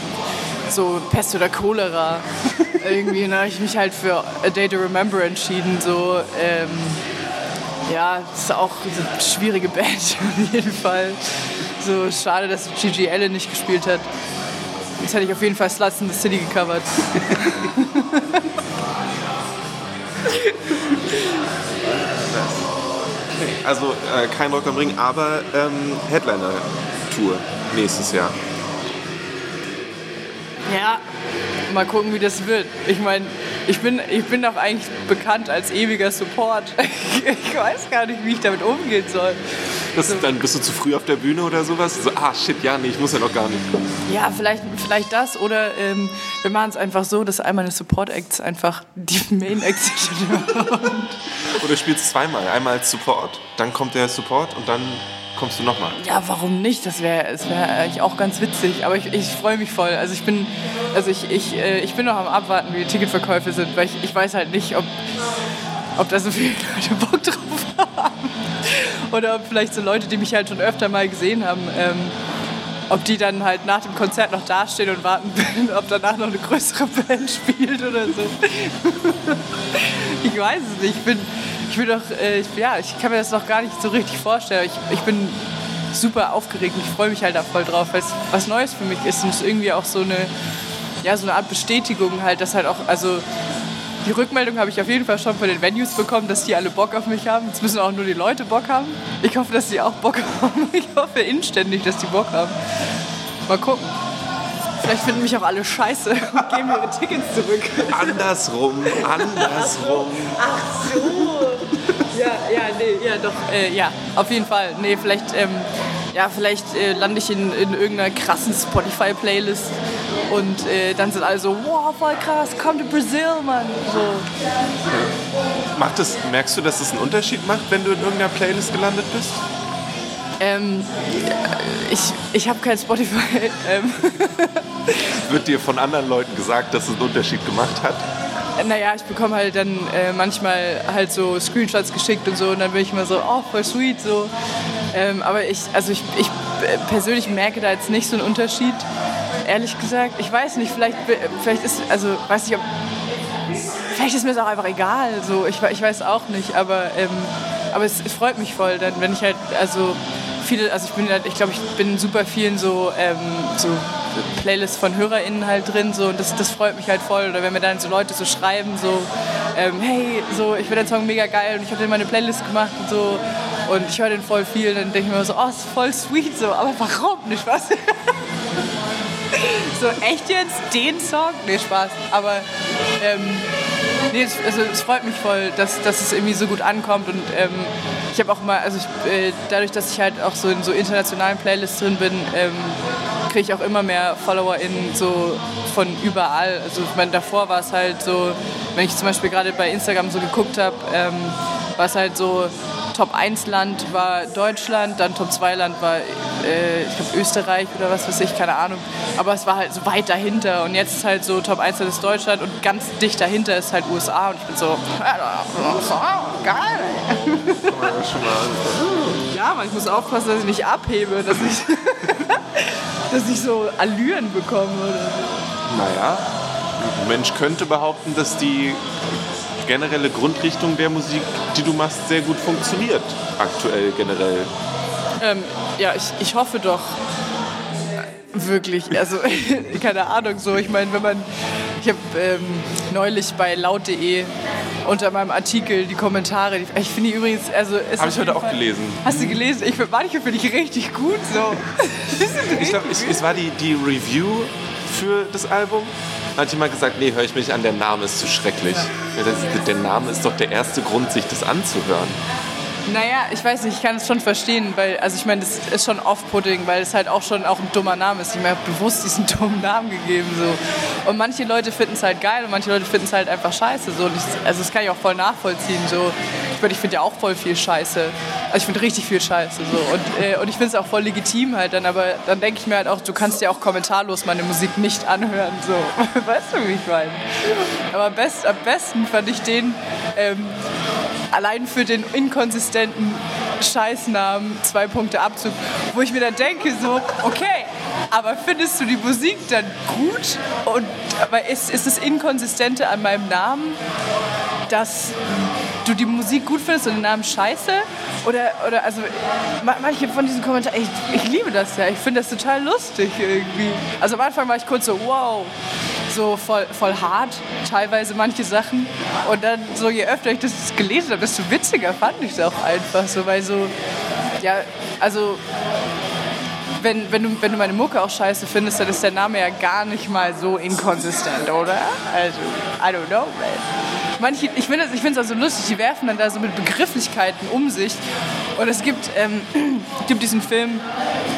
so 0.70 1.00
Pest 1.10 1.34
oder 1.34 1.48
Cholera. 1.48 2.20
Irgendwie 2.88 3.22
dann 3.22 3.34
habe 3.34 3.48
ich 3.48 3.60
mich 3.60 3.76
halt 3.76 3.94
für 3.94 4.18
A 4.18 4.50
Day 4.50 4.68
to 4.68 4.76
Remember 4.76 5.24
entschieden. 5.24 5.78
So, 5.80 6.20
ähm, 6.40 6.68
ja, 7.92 8.22
das 8.30 8.44
ist 8.44 8.52
auch 8.52 8.70
eine 8.82 9.20
schwierige 9.20 9.68
Band 9.68 9.86
auf 9.86 10.52
jeden 10.52 10.72
Fall. 10.72 11.12
So 11.84 12.10
schade, 12.10 12.48
dass 12.48 12.68
Gigi 12.80 13.08
Allen 13.08 13.32
nicht 13.32 13.50
gespielt 13.50 13.86
hat. 13.86 14.00
Jetzt 15.00 15.14
hätte 15.14 15.24
ich 15.24 15.32
auf 15.32 15.42
jeden 15.42 15.56
Fall 15.56 15.68
Sluts 15.68 16.00
in 16.00 16.08
the 16.08 16.14
City 16.14 16.38
gecovert. 16.38 16.82
Also 23.64 23.94
äh, 24.14 24.26
kein 24.36 24.52
Rock 24.52 24.66
am 24.66 24.76
Ring, 24.76 24.96
aber 24.98 25.40
ähm, 25.54 25.96
Headliner-Tour 26.10 27.38
nächstes 27.74 28.12
Jahr. 28.12 28.30
Ja, 30.74 30.98
mal 31.72 31.86
gucken, 31.86 32.12
wie 32.12 32.18
das 32.18 32.46
wird. 32.46 32.66
Ich 32.86 32.98
meine, 33.00 33.24
ich 33.66 33.78
bin, 33.80 34.00
ich 34.10 34.24
bin 34.24 34.42
doch 34.42 34.56
eigentlich 34.56 34.88
bekannt 35.08 35.48
als 35.50 35.70
ewiger 35.70 36.10
Support. 36.10 36.74
Ich 37.26 37.56
weiß 37.56 37.88
gar 37.90 38.04
nicht, 38.04 38.22
wie 38.24 38.32
ich 38.32 38.40
damit 38.40 38.62
umgehen 38.62 39.04
soll. 39.10 39.34
Das, 39.96 40.14
dann 40.20 40.38
bist 40.38 40.56
du 40.56 40.58
zu 40.60 40.72
früh 40.72 40.94
auf 40.94 41.06
der 41.06 41.16
Bühne 41.16 41.42
oder 41.42 41.64
sowas? 41.64 42.02
So, 42.02 42.10
ah, 42.16 42.34
shit, 42.34 42.62
ja, 42.62 42.76
nee, 42.76 42.88
ich 42.88 43.00
muss 43.00 43.14
ja 43.14 43.18
noch 43.18 43.32
gar 43.32 43.48
nicht. 43.48 43.60
Ja, 44.12 44.30
vielleicht, 44.36 44.62
vielleicht 44.76 45.10
das 45.10 45.40
oder 45.40 45.74
ähm, 45.78 46.10
wir 46.42 46.50
machen 46.50 46.68
es 46.68 46.76
einfach 46.76 47.04
so, 47.04 47.24
dass 47.24 47.40
einmal 47.40 47.64
eine 47.64 47.72
Support-Acts 47.72 48.42
einfach 48.42 48.84
die 48.94 49.20
Main-Acts 49.34 49.90
sind. 50.06 50.18
Oder 51.64 51.76
spielst 51.76 52.10
zweimal. 52.10 52.46
Einmal 52.48 52.74
als 52.74 52.90
Support, 52.90 53.40
dann 53.56 53.72
kommt 53.72 53.94
der 53.94 54.08
Support 54.08 54.56
und 54.56 54.68
dann 54.68 54.80
kommst 55.36 55.58
du 55.58 55.62
nochmal. 55.62 55.90
Ja, 56.06 56.22
warum 56.26 56.62
nicht? 56.62 56.86
Das 56.86 57.02
wäre 57.02 57.32
das 57.32 57.48
wär 57.48 57.68
eigentlich 57.68 58.00
auch 58.00 58.16
ganz 58.16 58.40
witzig. 58.40 58.84
Aber 58.84 58.96
ich, 58.96 59.12
ich 59.12 59.28
freue 59.28 59.56
mich 59.56 59.70
voll. 59.70 59.90
Also 59.90 60.14
ich 60.14 60.22
bin, 60.22 60.46
also 60.94 61.10
ich, 61.10 61.30
ich, 61.30 61.56
äh, 61.56 61.80
ich 61.80 61.94
bin 61.94 62.06
noch 62.06 62.16
am 62.16 62.26
Abwarten, 62.26 62.74
wie 62.74 62.78
die 62.78 62.84
Ticketverkäufe 62.84 63.52
sind, 63.52 63.76
weil 63.76 63.86
ich, 63.86 63.92
ich 64.02 64.14
weiß 64.14 64.34
halt 64.34 64.50
nicht, 64.50 64.76
ob, 64.76 64.84
ob 65.98 66.08
da 66.08 66.20
so 66.20 66.30
viele 66.30 66.50
Leute 66.74 66.94
Bock 66.94 67.22
drauf 67.22 67.36
haben. 67.96 68.30
Oder 69.12 69.36
ob 69.36 69.46
vielleicht 69.46 69.74
so 69.74 69.80
Leute, 69.80 70.06
die 70.06 70.16
mich 70.16 70.34
halt 70.34 70.48
schon 70.48 70.60
öfter 70.60 70.88
mal 70.88 71.08
gesehen 71.08 71.46
haben, 71.46 71.62
ähm, 71.78 71.96
ob 72.90 73.04
die 73.04 73.16
dann 73.16 73.44
halt 73.44 73.66
nach 73.66 73.80
dem 73.80 73.94
Konzert 73.94 74.32
noch 74.32 74.44
dastehen 74.44 74.90
und 74.90 75.04
warten, 75.04 75.30
ob 75.76 75.88
danach 75.88 76.16
noch 76.16 76.26
eine 76.26 76.38
größere 76.38 76.86
Band 77.08 77.30
spielt 77.30 77.82
oder 77.82 78.06
so. 78.06 78.22
ich 80.24 80.38
weiß 80.38 80.60
es 80.76 80.82
nicht. 80.82 80.96
Ich 80.96 81.04
bin, 81.04 81.18
ich 81.68 81.76
bin 81.76 81.88
doch, 81.88 82.10
äh, 82.20 82.40
ich, 82.40 82.46
ja, 82.56 82.78
ich 82.78 82.98
kann 83.00 83.10
mir 83.10 83.18
das 83.18 83.30
noch 83.30 83.46
gar 83.46 83.62
nicht 83.62 83.80
so 83.80 83.88
richtig 83.88 84.18
vorstellen. 84.18 84.66
Ich, 84.66 84.94
ich 84.94 85.00
bin 85.00 85.28
super 85.92 86.32
aufgeregt 86.32 86.74
und 86.76 86.82
ich 86.82 86.90
freue 86.90 87.10
mich 87.10 87.22
halt 87.22 87.34
da 87.34 87.42
voll 87.42 87.64
drauf, 87.64 87.88
weil 87.92 88.00
es 88.00 88.12
was 88.30 88.46
Neues 88.46 88.74
für 88.74 88.84
mich 88.84 88.98
ist 89.04 89.22
und 89.22 89.30
es 89.30 89.36
ist 89.36 89.46
irgendwie 89.46 89.72
auch 89.72 89.84
so 89.84 90.00
eine, 90.00 90.16
ja, 91.02 91.16
so 91.16 91.26
eine 91.26 91.34
Art 91.36 91.48
Bestätigung 91.48 92.22
halt, 92.22 92.40
dass 92.40 92.54
halt 92.54 92.66
auch, 92.66 92.76
also 92.86 93.18
die 94.06 94.10
Rückmeldung 94.10 94.58
habe 94.58 94.68
ich 94.68 94.80
auf 94.80 94.88
jeden 94.88 95.06
Fall 95.06 95.18
schon 95.18 95.34
von 95.34 95.48
den 95.48 95.62
Venues 95.62 95.94
bekommen, 95.94 96.28
dass 96.28 96.44
die 96.44 96.54
alle 96.54 96.68
Bock 96.68 96.94
auf 96.94 97.06
mich 97.06 97.26
haben. 97.26 97.46
Jetzt 97.46 97.62
müssen 97.62 97.78
auch 97.78 97.92
nur 97.92 98.04
die 98.04 98.12
Leute 98.12 98.44
Bock 98.44 98.68
haben. 98.68 98.86
Ich 99.22 99.36
hoffe, 99.36 99.52
dass 99.52 99.68
die 99.68 99.80
auch 99.80 99.92
Bock 99.92 100.18
haben. 100.42 100.68
Ich 100.72 100.88
hoffe 100.94 101.20
inständig, 101.20 101.84
dass 101.84 101.96
die 101.96 102.06
Bock 102.06 102.30
haben. 102.30 102.50
Mal 103.48 103.58
gucken. 103.58 103.84
Vielleicht 104.82 105.04
finden 105.04 105.22
mich 105.22 105.34
auch 105.34 105.42
alle 105.42 105.64
scheiße 105.64 106.10
und 106.32 106.48
geben 106.50 106.68
ihre 106.68 106.90
Tickets 106.90 107.34
zurück. 107.34 107.62
Andersrum, 107.98 108.84
andersrum. 109.02 110.06
Ach 110.38 110.92
so. 110.92 111.53
Ja, 112.18 112.26
ja, 112.52 112.62
nee, 112.78 113.06
ja, 113.06 113.16
doch, 113.16 113.32
äh, 113.52 113.74
ja, 113.74 113.90
auf 114.16 114.30
jeden 114.30 114.46
Fall. 114.46 114.74
Nee, 114.80 114.96
vielleicht, 115.00 115.34
ähm, 115.36 115.50
ja, 116.14 116.28
vielleicht 116.28 116.64
äh, 116.74 116.92
lande 116.92 117.18
ich 117.18 117.30
in, 117.30 117.52
in 117.52 117.74
irgendeiner 117.74 118.14
krassen 118.14 118.54
Spotify-Playlist 118.54 119.64
und 120.30 120.66
äh, 120.66 120.94
dann 120.94 121.10
sind 121.12 121.22
alle 121.22 121.38
so, 121.38 121.56
wow, 121.64 121.94
voll 121.98 122.14
krass, 122.24 122.50
komm 122.60 122.78
to 122.78 122.84
Brazil, 122.84 123.42
Mann. 123.44 123.66
So. 123.92 124.00
Macht 125.78 125.98
es, 125.98 126.16
merkst 126.30 126.56
du, 126.56 126.60
dass 126.60 126.80
es 126.80 126.92
einen 126.92 127.00
Unterschied 127.00 127.46
macht, 127.46 127.70
wenn 127.70 127.84
du 127.84 127.92
in 127.92 128.00
irgendeiner 128.00 128.28
Playlist 128.28 128.72
gelandet 128.72 129.04
bist? 129.12 129.30
Ähm, 130.40 130.84
ich 131.90 132.00
ich 132.32 132.48
habe 132.48 132.58
kein 132.58 132.78
Spotify. 132.78 133.50
Ähm. 133.68 133.92
Wird 135.30 135.48
dir 135.48 135.58
von 135.58 135.78
anderen 135.78 136.08
Leuten 136.08 136.34
gesagt, 136.36 136.74
dass 136.74 136.84
es 136.84 136.90
einen 136.90 137.02
Unterschied 137.02 137.44
gemacht 137.46 137.82
hat? 137.82 137.94
Naja, 138.62 138.92
ich 138.94 139.02
bekomme 139.02 139.36
halt 139.36 139.56
dann 139.56 139.78
äh, 139.92 140.12
manchmal 140.12 140.80
halt 140.92 141.12
so 141.12 141.38
Screenshots 141.40 141.92
geschickt 141.92 142.28
und 142.28 142.38
so 142.38 142.50
und 142.50 142.60
dann 142.60 142.70
bin 142.70 142.82
ich 142.82 142.92
immer 142.92 143.04
so, 143.04 143.18
oh, 143.18 143.42
voll 143.50 143.64
sweet, 143.64 144.00
so. 144.00 144.28
Ähm, 144.94 145.22
aber 145.22 145.44
ich, 145.44 145.58
also 145.72 145.90
ich, 145.90 146.02
ich 146.16 146.30
persönlich 146.88 147.28
merke 147.28 147.60
da 147.60 147.72
jetzt 147.72 147.90
nicht 147.90 148.08
so 148.08 148.16
einen 148.16 148.24
Unterschied, 148.24 148.74
ehrlich 149.46 149.78
gesagt. 149.78 150.14
Ich 150.18 150.30
weiß 150.30 150.56
nicht, 150.56 150.72
vielleicht, 150.72 150.96
vielleicht 151.42 151.64
ist, 151.64 151.82
also 151.88 152.16
weiß 152.28 152.46
nicht, 152.48 152.56
ob, 152.56 152.62
vielleicht 153.96 154.14
ist 154.14 154.24
mir 154.24 154.34
das 154.34 154.42
auch 154.42 154.48
einfach 154.48 154.66
egal, 154.66 155.10
so. 155.26 155.46
Ich, 155.46 155.60
ich 155.62 155.82
weiß 155.82 156.02
auch 156.02 156.28
nicht, 156.28 156.54
aber, 156.54 156.92
ähm, 156.96 157.10
aber 157.74 157.84
es, 157.84 158.00
es 158.04 158.12
freut 158.12 158.38
mich 158.38 158.54
voll, 158.54 158.78
dann, 158.78 158.92
wenn 159.00 159.12
ich 159.12 159.22
halt, 159.22 159.36
also 159.60 159.96
viele, 160.44 160.72
also 160.72 160.88
ich 160.88 160.94
bin 160.94 161.08
halt, 161.08 161.26
ich 161.26 161.34
glaube, 161.34 161.52
ich 161.52 161.60
bin 161.76 161.92
in 161.92 161.98
super 161.98 162.24
vielen 162.24 162.58
so, 162.58 162.92
ähm, 162.96 163.16
so 163.56 163.68
Playlists 164.42 164.76
von 164.76 164.96
HörerInnen 164.96 165.46
halt 165.46 165.72
drin, 165.72 165.92
so, 165.92 166.06
und 166.06 166.20
das, 166.20 166.34
das 166.36 166.50
freut 166.50 166.76
mich 166.76 166.88
halt 166.88 167.02
voll. 167.02 167.30
Oder 167.30 167.42
wenn 167.42 167.52
mir 167.52 167.60
dann 167.60 167.80
so 167.80 167.88
Leute 167.88 168.14
so 168.14 168.24
schreiben, 168.24 168.78
so, 168.80 169.02
ähm, 169.56 169.80
hey, 169.80 170.22
so, 170.36 170.54
ich 170.54 170.66
finde 170.66 170.84
den 170.84 170.88
Song 170.88 171.06
mega 171.06 171.26
geil 171.26 171.58
und 171.58 171.64
ich 171.64 171.70
habe 171.70 171.80
den 171.80 171.90
meine 171.90 172.04
Playlist 172.04 172.46
gemacht 172.46 172.70
und 172.78 172.88
so, 172.88 173.18
und 173.70 173.88
ich 173.88 173.98
höre 173.98 174.10
den 174.10 174.22
voll 174.22 174.44
viel, 174.44 174.74
dann 174.74 174.92
denke 174.92 175.10
ich 175.10 175.16
mir 175.16 175.24
so, 175.24 175.34
oh, 175.36 175.48
ist 175.48 175.64
voll 175.74 175.92
sweet, 175.92 176.38
so, 176.38 176.52
aber 176.52 176.74
warum 176.78 177.18
nicht, 177.28 177.46
was? 177.46 177.68
so, 179.80 179.88
echt 179.88 180.28
jetzt? 180.28 180.54
Den 180.72 181.00
Song? 181.00 181.30
Nee, 181.46 181.58
Spaß. 181.58 181.90
Aber, 182.10 182.36
ähm, 183.02 183.36
nee, 184.12 184.22
es, 184.22 184.36
also, 184.44 184.60
es 184.70 184.82
freut 184.82 185.04
mich 185.04 185.14
voll, 185.14 185.50
dass, 185.56 185.82
dass 185.82 186.00
es 186.00 186.12
irgendwie 186.12 186.34
so 186.34 186.46
gut 186.46 186.60
ankommt 186.60 187.08
und, 187.08 187.22
ähm, 187.36 187.50
ich 188.14 188.20
habe 188.20 188.30
auch 188.30 188.40
mal, 188.42 188.60
also 188.60 188.78
ich, 188.78 189.10
äh, 189.10 189.32
dadurch, 189.50 189.72
dass 189.72 189.92
ich 189.92 190.00
halt 190.00 190.22
auch 190.22 190.36
so 190.36 190.48
in 190.48 190.62
so 190.62 190.70
internationalen 190.70 191.36
Playlists 191.36 191.80
drin 191.80 191.96
bin, 191.96 192.12
ähm, 192.36 192.52
kriege 193.30 193.40
ich 193.40 193.52
auch 193.52 193.60
immer 193.60 193.82
mehr 193.82 194.14
FollowerInnen 194.14 194.94
so 194.94 195.36
von 195.74 195.88
überall. 196.04 196.60
Also 196.62 196.82
ich 196.82 196.96
meine, 196.96 197.10
davor 197.10 197.48
war 197.48 197.58
es 197.58 197.72
halt 197.72 198.00
so, 198.02 198.30
wenn 198.76 198.84
ich 198.84 198.96
zum 198.96 199.08
Beispiel 199.08 199.30
gerade 199.30 199.52
bei 199.52 199.68
Instagram 199.68 200.12
so 200.12 200.20
geguckt 200.20 200.58
habe, 200.58 200.76
ähm, 200.94 201.12
war 201.76 201.86
es 201.86 201.96
halt 201.96 202.16
so, 202.16 202.44
Top 202.94 203.12
1 203.12 203.46
Land 203.46 203.92
war 203.92 204.24
Deutschland, 204.26 205.00
dann 205.00 205.16
Top 205.16 205.32
2 205.32 205.56
Land 205.56 205.82
war, 205.82 205.96
äh, 205.96 206.82
ich 206.82 206.96
glaube, 206.96 207.18
Österreich 207.18 207.66
oder 207.76 207.90
was 207.90 208.06
weiß 208.06 208.20
ich, 208.20 208.38
keine 208.38 208.54
Ahnung. 208.54 208.78
Aber 209.16 209.34
es 209.34 209.46
war 209.46 209.56
halt 209.56 209.74
so 209.74 209.84
weit 209.84 210.08
dahinter. 210.08 210.62
Und 210.62 210.76
jetzt 210.76 210.96
ist 210.96 211.04
halt 211.04 211.24
so, 211.24 211.40
Top 211.40 211.58
1 211.58 211.80
Land 211.80 211.90
ist 211.90 212.04
Deutschland 212.04 212.40
und 212.40 212.62
ganz 212.62 212.84
dicht 213.02 213.20
dahinter 213.20 213.56
ist 213.56 213.72
halt 213.72 213.84
USA. 213.92 214.30
Und 214.30 214.36
ich 214.36 214.42
bin 214.42 214.56
so, 214.56 214.78
geil. 216.44 216.84
ja, 219.34 219.54
man, 219.54 219.66
ich 219.66 219.72
muss 219.72 219.88
aufpassen, 219.88 220.28
dass 220.28 220.38
ich 220.38 220.44
nicht 220.44 220.64
abhebe, 220.64 221.24
dass 221.24 221.38
ich, 221.38 221.76
dass 223.12 223.28
ich 223.28 223.40
so 223.40 223.68
Allüren 223.76 224.32
bekomme. 224.32 224.70
Oder? 224.82 225.10
Naja, 225.78 226.16
ein 227.02 227.08
Mensch 227.08 227.34
könnte 227.34 227.66
behaupten, 227.66 228.14
dass 228.14 228.36
die 228.36 228.72
generelle 229.66 230.10
Grundrichtung 230.10 230.76
der 230.76 230.90
Musik, 230.90 231.22
die 231.56 231.62
du 231.62 231.72
machst, 231.72 232.08
sehr 232.08 232.20
gut 232.20 232.36
funktioniert. 232.36 233.02
Aktuell 233.38 233.92
generell. 233.96 234.38
Ähm, 235.22 235.42
ja, 235.78 235.94
ich, 235.94 236.12
ich 236.20 236.34
hoffe 236.34 236.58
doch. 236.58 236.80
Wirklich, 238.34 238.98
also 238.98 239.18
keine 239.80 240.08
Ahnung, 240.08 240.38
so 240.38 240.56
ich 240.56 240.68
meine, 240.68 240.92
wenn 240.92 241.02
man, 241.02 241.22
ich 241.80 241.88
habe 241.88 241.98
ähm, 242.18 242.40
neulich 242.92 243.32
bei 243.34 243.54
laut.de 243.54 244.24
unter 244.88 245.10
meinem 245.12 245.30
Artikel 245.30 245.86
die 245.86 245.94
Kommentare, 245.94 246.58
die, 246.58 246.66
ich 246.80 246.88
finde 246.88 247.10
die 247.10 247.16
übrigens, 247.16 247.42
also 247.56 247.76
es 247.76 248.00
habe 248.00 248.10
ich 248.10 248.18
heute 248.18 248.34
auch 248.34 248.40
Fall, 248.40 248.52
gelesen. 248.52 248.82
Hast 249.04 249.22
du 249.22 249.28
gelesen? 249.28 249.62
Ich 249.66 249.76
manche 249.90 250.20
finde 250.20 250.36
ich 250.36 250.52
richtig 250.52 250.92
gut 250.92 251.20
so. 251.32 251.54
ich 252.60 252.70
glaube, 252.70 252.86
es 252.90 253.22
war 253.22 253.34
die, 253.34 253.50
die 253.60 253.74
Review 253.74 254.26
für 254.98 255.26
das 255.32 255.50
Album 255.50 255.82
hat 256.36 256.50
jemand 256.52 256.72
gesagt, 256.72 256.96
nee, 256.98 257.12
höre 257.12 257.24
ich 257.24 257.34
mich 257.34 257.52
an, 257.52 257.62
der 257.62 257.72
Name 257.72 258.04
ist 258.04 258.18
zu 258.18 258.26
schrecklich. 258.26 258.76
Ja. 259.16 259.22
Das, 259.24 259.64
der 259.64 259.76
Name 259.76 260.10
ist 260.10 260.24
doch 260.24 260.36
der 260.36 260.50
erste 260.50 260.82
Grund, 260.82 261.12
sich 261.12 261.24
das 261.26 261.42
anzuhören. 261.42 262.08
Naja, 262.92 263.26
ich 263.30 263.42
weiß 263.42 263.64
nicht, 263.64 263.76
ich 263.76 263.82
kann 263.82 263.96
es 263.96 264.06
schon 264.06 264.20
verstehen, 264.20 264.74
weil, 264.76 264.98
also 264.98 265.16
ich 265.16 265.24
meine, 265.24 265.40
das 265.40 265.58
ist 265.72 265.84
schon 265.84 265.98
off-putting, 266.00 266.66
weil 266.66 266.82
es 266.82 266.92
halt 266.92 267.08
auch 267.08 267.22
schon 267.22 267.44
auch 267.44 267.58
ein 267.58 267.68
dummer 267.72 267.96
Name 267.96 268.22
ist. 268.22 268.34
Ich 268.34 268.42
mir 268.42 268.56
bewusst 268.66 269.04
diesen 269.04 269.26
dummen 269.38 269.60
Namen 269.60 269.90
gegeben. 269.90 270.28
So. 270.38 271.10
Und 271.10 271.16
manche 271.16 271.44
Leute 271.44 271.72
finden 271.72 271.94
es 271.94 272.02
halt 272.02 272.20
geil 272.20 272.44
und 272.44 272.50
manche 272.50 272.70
Leute 272.70 272.84
finden 272.84 273.06
es 273.06 273.12
halt 273.12 273.28
einfach 273.28 273.52
scheiße. 273.52 273.92
So. 273.92 274.06
Ich, 274.08 274.46
also 274.46 274.60
das 274.60 274.70
kann 274.70 274.82
ich 274.82 274.90
auch 274.90 274.96
voll 274.96 275.14
nachvollziehen. 275.14 275.80
So. 275.88 276.12
Ich 276.54 276.62
meine, 276.62 276.72
ich 276.72 276.78
finde 276.78 276.94
ja 276.94 277.00
auch 277.00 277.12
voll 277.12 277.34
viel 277.34 277.56
Scheiße. 277.56 278.10
Also 278.46 278.56
ich 278.58 278.64
finde 278.64 278.82
richtig 278.82 279.06
viel 279.06 279.20
Scheiße 279.20 279.62
so. 279.70 279.78
Und, 279.92 280.24
äh, 280.24 280.36
und 280.36 280.48
ich 280.48 280.56
finde 280.56 280.68
es 280.68 280.74
auch 280.74 280.86
voll 280.86 281.02
legitim 281.02 281.56
halt 281.56 281.72
dann, 281.72 281.86
aber 281.86 282.14
dann 282.26 282.40
denke 282.40 282.60
ich 282.60 282.66
mir 282.66 282.76
halt 282.76 282.88
auch, 282.88 283.00
du 283.00 283.12
kannst 283.12 283.40
ja 283.40 283.50
auch 283.50 283.60
kommentarlos 283.60 284.26
meine 284.26 284.42
Musik 284.42 284.78
nicht 284.78 285.08
anhören. 285.08 285.52
So. 285.66 285.72
Weißt 286.26 286.52
du, 286.52 286.68
wie 286.68 286.74
ich 286.74 286.86
meine? 286.86 287.10
Aber 287.92 288.10
best, 288.10 288.46
am 288.46 288.56
besten 288.64 289.06
fand 289.06 289.28
ich 289.28 289.40
den 289.40 289.74
ähm, 290.16 290.46
allein 291.30 291.66
für 291.66 291.84
den 291.84 292.04
inkonsistenten 292.12 293.14
Scheißnamen 293.60 294.56
zwei 294.62 294.86
Punkte 294.86 295.20
Abzug, 295.20 295.52
wo 295.94 296.00
ich 296.00 296.12
mir 296.12 296.20
dann 296.20 296.34
denke 296.34 296.72
so, 296.80 297.00
okay, 297.22 297.64
aber 298.10 298.36
findest 298.36 298.80
du 298.80 298.84
die 298.84 298.96
Musik 298.96 299.38
dann 299.48 299.64
gut? 299.96 300.38
Und 300.66 300.86
aber 301.20 301.48
ist, 301.48 301.70
ist 301.70 301.86
das 301.86 301.98
Inkonsistente 301.98 302.88
an 302.88 303.02
meinem 303.02 303.28
Namen, 303.28 303.74
dass 304.68 305.12
du 305.84 305.94
die 305.94 306.06
Musik 306.06 306.46
gut 306.46 306.60
findest 306.60 306.86
und 306.86 306.94
den 306.94 307.02
Namen 307.02 307.24
scheiße? 307.24 307.72
Oder, 308.26 308.52
oder 308.66 308.84
also 308.84 309.02
manche 309.82 310.08
von 310.08 310.26
diesen 310.26 310.42
Kommentaren, 310.42 310.80
ich, 310.80 311.14
ich 311.14 311.28
liebe 311.28 311.50
das 311.50 311.76
ja, 311.76 311.88
ich 311.88 311.98
finde 311.98 312.20
das 312.20 312.30
total 312.30 312.62
lustig 312.62 313.10
irgendwie. 313.18 313.70
Also 314.00 314.14
am 314.14 314.22
Anfang 314.22 314.48
war 314.48 314.56
ich 314.56 314.66
kurz 314.66 314.86
so, 314.86 314.98
wow, 315.04 315.44
so 316.14 316.36
voll, 316.36 316.66
voll 316.66 316.94
hart, 316.94 317.36
teilweise 317.68 318.14
manche 318.14 318.44
Sachen. 318.44 318.86
Und 319.30 319.42
dann 319.42 319.60
so, 319.74 319.90
je 319.90 320.06
öfter 320.06 320.30
ich 320.30 320.38
das 320.38 320.74
gelesen 320.76 321.10
habe, 321.10 321.20
desto 321.20 321.42
witziger 321.50 321.92
fand 321.92 322.22
ich 322.22 322.32
es 322.32 322.40
auch 322.40 322.62
einfach 322.64 323.06
so, 323.06 323.26
weil 323.26 323.42
so, 323.42 323.66
ja, 324.42 324.56
also 325.00 325.38
wenn, 326.82 327.10
wenn, 327.10 327.22
du, 327.22 327.42
wenn 327.42 327.50
du 327.50 327.58
meine 327.58 327.72
Mucke 327.72 328.00
auch 328.00 328.10
scheiße 328.10 328.46
findest, 328.46 328.78
dann 328.78 328.88
ist 328.88 329.02
der 329.02 329.10
Name 329.10 329.40
ja 329.40 329.48
gar 329.48 329.84
nicht 329.84 330.08
mal 330.08 330.34
so 330.34 330.58
inkonsistent, 330.58 331.50
oder? 331.50 331.78
Also, 332.14 332.38
I 332.80 332.94
don't 332.94 333.06
know, 333.06 333.26
man. 333.40 333.93
Manche, 334.24 334.48
ich 334.56 334.64
finde 334.64 334.86
es 334.86 334.94
ich 334.94 335.18
also 335.18 335.34
lustig, 335.34 335.66
die 335.68 335.76
werfen 335.76 336.08
dann 336.08 336.16
da 336.16 336.30
so 336.30 336.40
mit 336.40 336.56
Begrifflichkeiten 336.56 337.46
um 337.52 337.68
sich. 337.68 337.92
Und 338.56 338.68
es 338.68 338.82
gibt, 338.82 339.10
ähm, 339.18 339.42
gibt 340.08 340.22
diesen 340.22 340.40
Film 340.40 340.80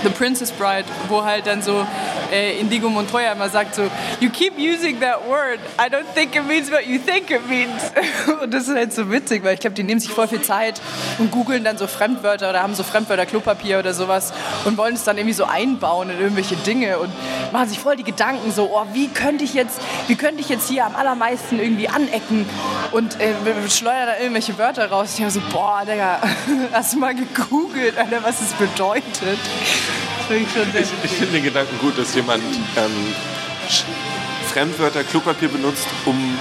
The 0.04 0.10
Princess 0.10 0.52
Bride, 0.52 0.84
wo 1.08 1.24
halt 1.24 1.48
dann 1.48 1.62
so 1.62 1.84
äh, 2.30 2.60
Indigo 2.60 2.88
Montoya 2.88 3.32
immer 3.32 3.48
sagt 3.48 3.74
so, 3.74 3.90
you 4.20 4.30
keep 4.30 4.52
using 4.56 5.00
that 5.00 5.26
word, 5.26 5.58
I 5.80 5.90
don't 5.90 6.04
think 6.14 6.36
it 6.36 6.46
means 6.46 6.70
what 6.70 6.86
you 6.86 6.98
think 6.98 7.30
it 7.30 7.48
means. 7.48 7.72
Und 8.42 8.54
das 8.54 8.68
ist 8.68 8.76
halt 8.76 8.92
so 8.92 9.10
witzig, 9.10 9.42
weil 9.42 9.54
ich 9.54 9.60
glaube, 9.60 9.74
die 9.74 9.82
nehmen 9.82 9.98
sich 9.98 10.10
voll 10.10 10.28
viel 10.28 10.42
Zeit 10.42 10.80
und 11.18 11.30
googeln 11.30 11.64
dann 11.64 11.78
so 11.78 11.86
Fremdwörter 11.86 12.50
oder 12.50 12.62
haben 12.62 12.74
so 12.74 12.84
Fremdwörter 12.84 13.26
Klopapier 13.26 13.78
oder 13.78 13.94
sowas 13.94 14.32
und 14.64 14.76
wollen 14.76 14.94
es 14.94 15.02
dann 15.02 15.16
irgendwie 15.16 15.34
so 15.34 15.44
einbauen 15.44 16.10
in 16.10 16.20
irgendwelche 16.20 16.56
Dinge 16.56 16.98
und 16.98 17.10
machen 17.52 17.68
sich 17.68 17.78
voll 17.78 17.96
die 17.96 18.04
Gedanken 18.04 18.52
so, 18.52 18.70
oh, 18.72 18.86
wie 18.92 19.08
könnte 19.08 19.44
ich 19.44 19.54
jetzt, 19.54 19.80
wie 20.06 20.14
könnte 20.14 20.40
ich 20.40 20.48
jetzt 20.48 20.68
hier 20.68 20.84
am 20.84 20.94
allermeisten 20.94 21.58
irgendwie 21.58 21.88
anecken 21.88 22.46
und 22.92 23.20
äh, 23.20 23.34
schleudern 23.68 24.06
da 24.06 24.18
irgendwelche 24.18 24.56
Wörter 24.58 24.88
raus. 24.90 25.14
Ich 25.14 25.20
habe 25.20 25.30
so, 25.30 25.40
boah, 25.50 25.82
Digga, 25.86 26.20
hast 26.72 26.94
du 26.94 26.98
mal 26.98 27.14
gegoogelt, 27.14 27.98
Alter, 27.98 28.22
was 28.22 28.40
es 28.40 28.52
bedeutet? 28.52 29.38
ich, 30.30 31.04
ich 31.04 31.10
finde 31.10 31.32
den 31.34 31.44
Gedanken 31.44 31.78
gut, 31.78 31.98
dass 31.98 32.14
jemand 32.14 32.42
ähm, 32.76 33.14
Fremdwörter 34.52 35.04
Klopapier 35.04 35.48
benutzt, 35.48 35.86
um 36.04 36.38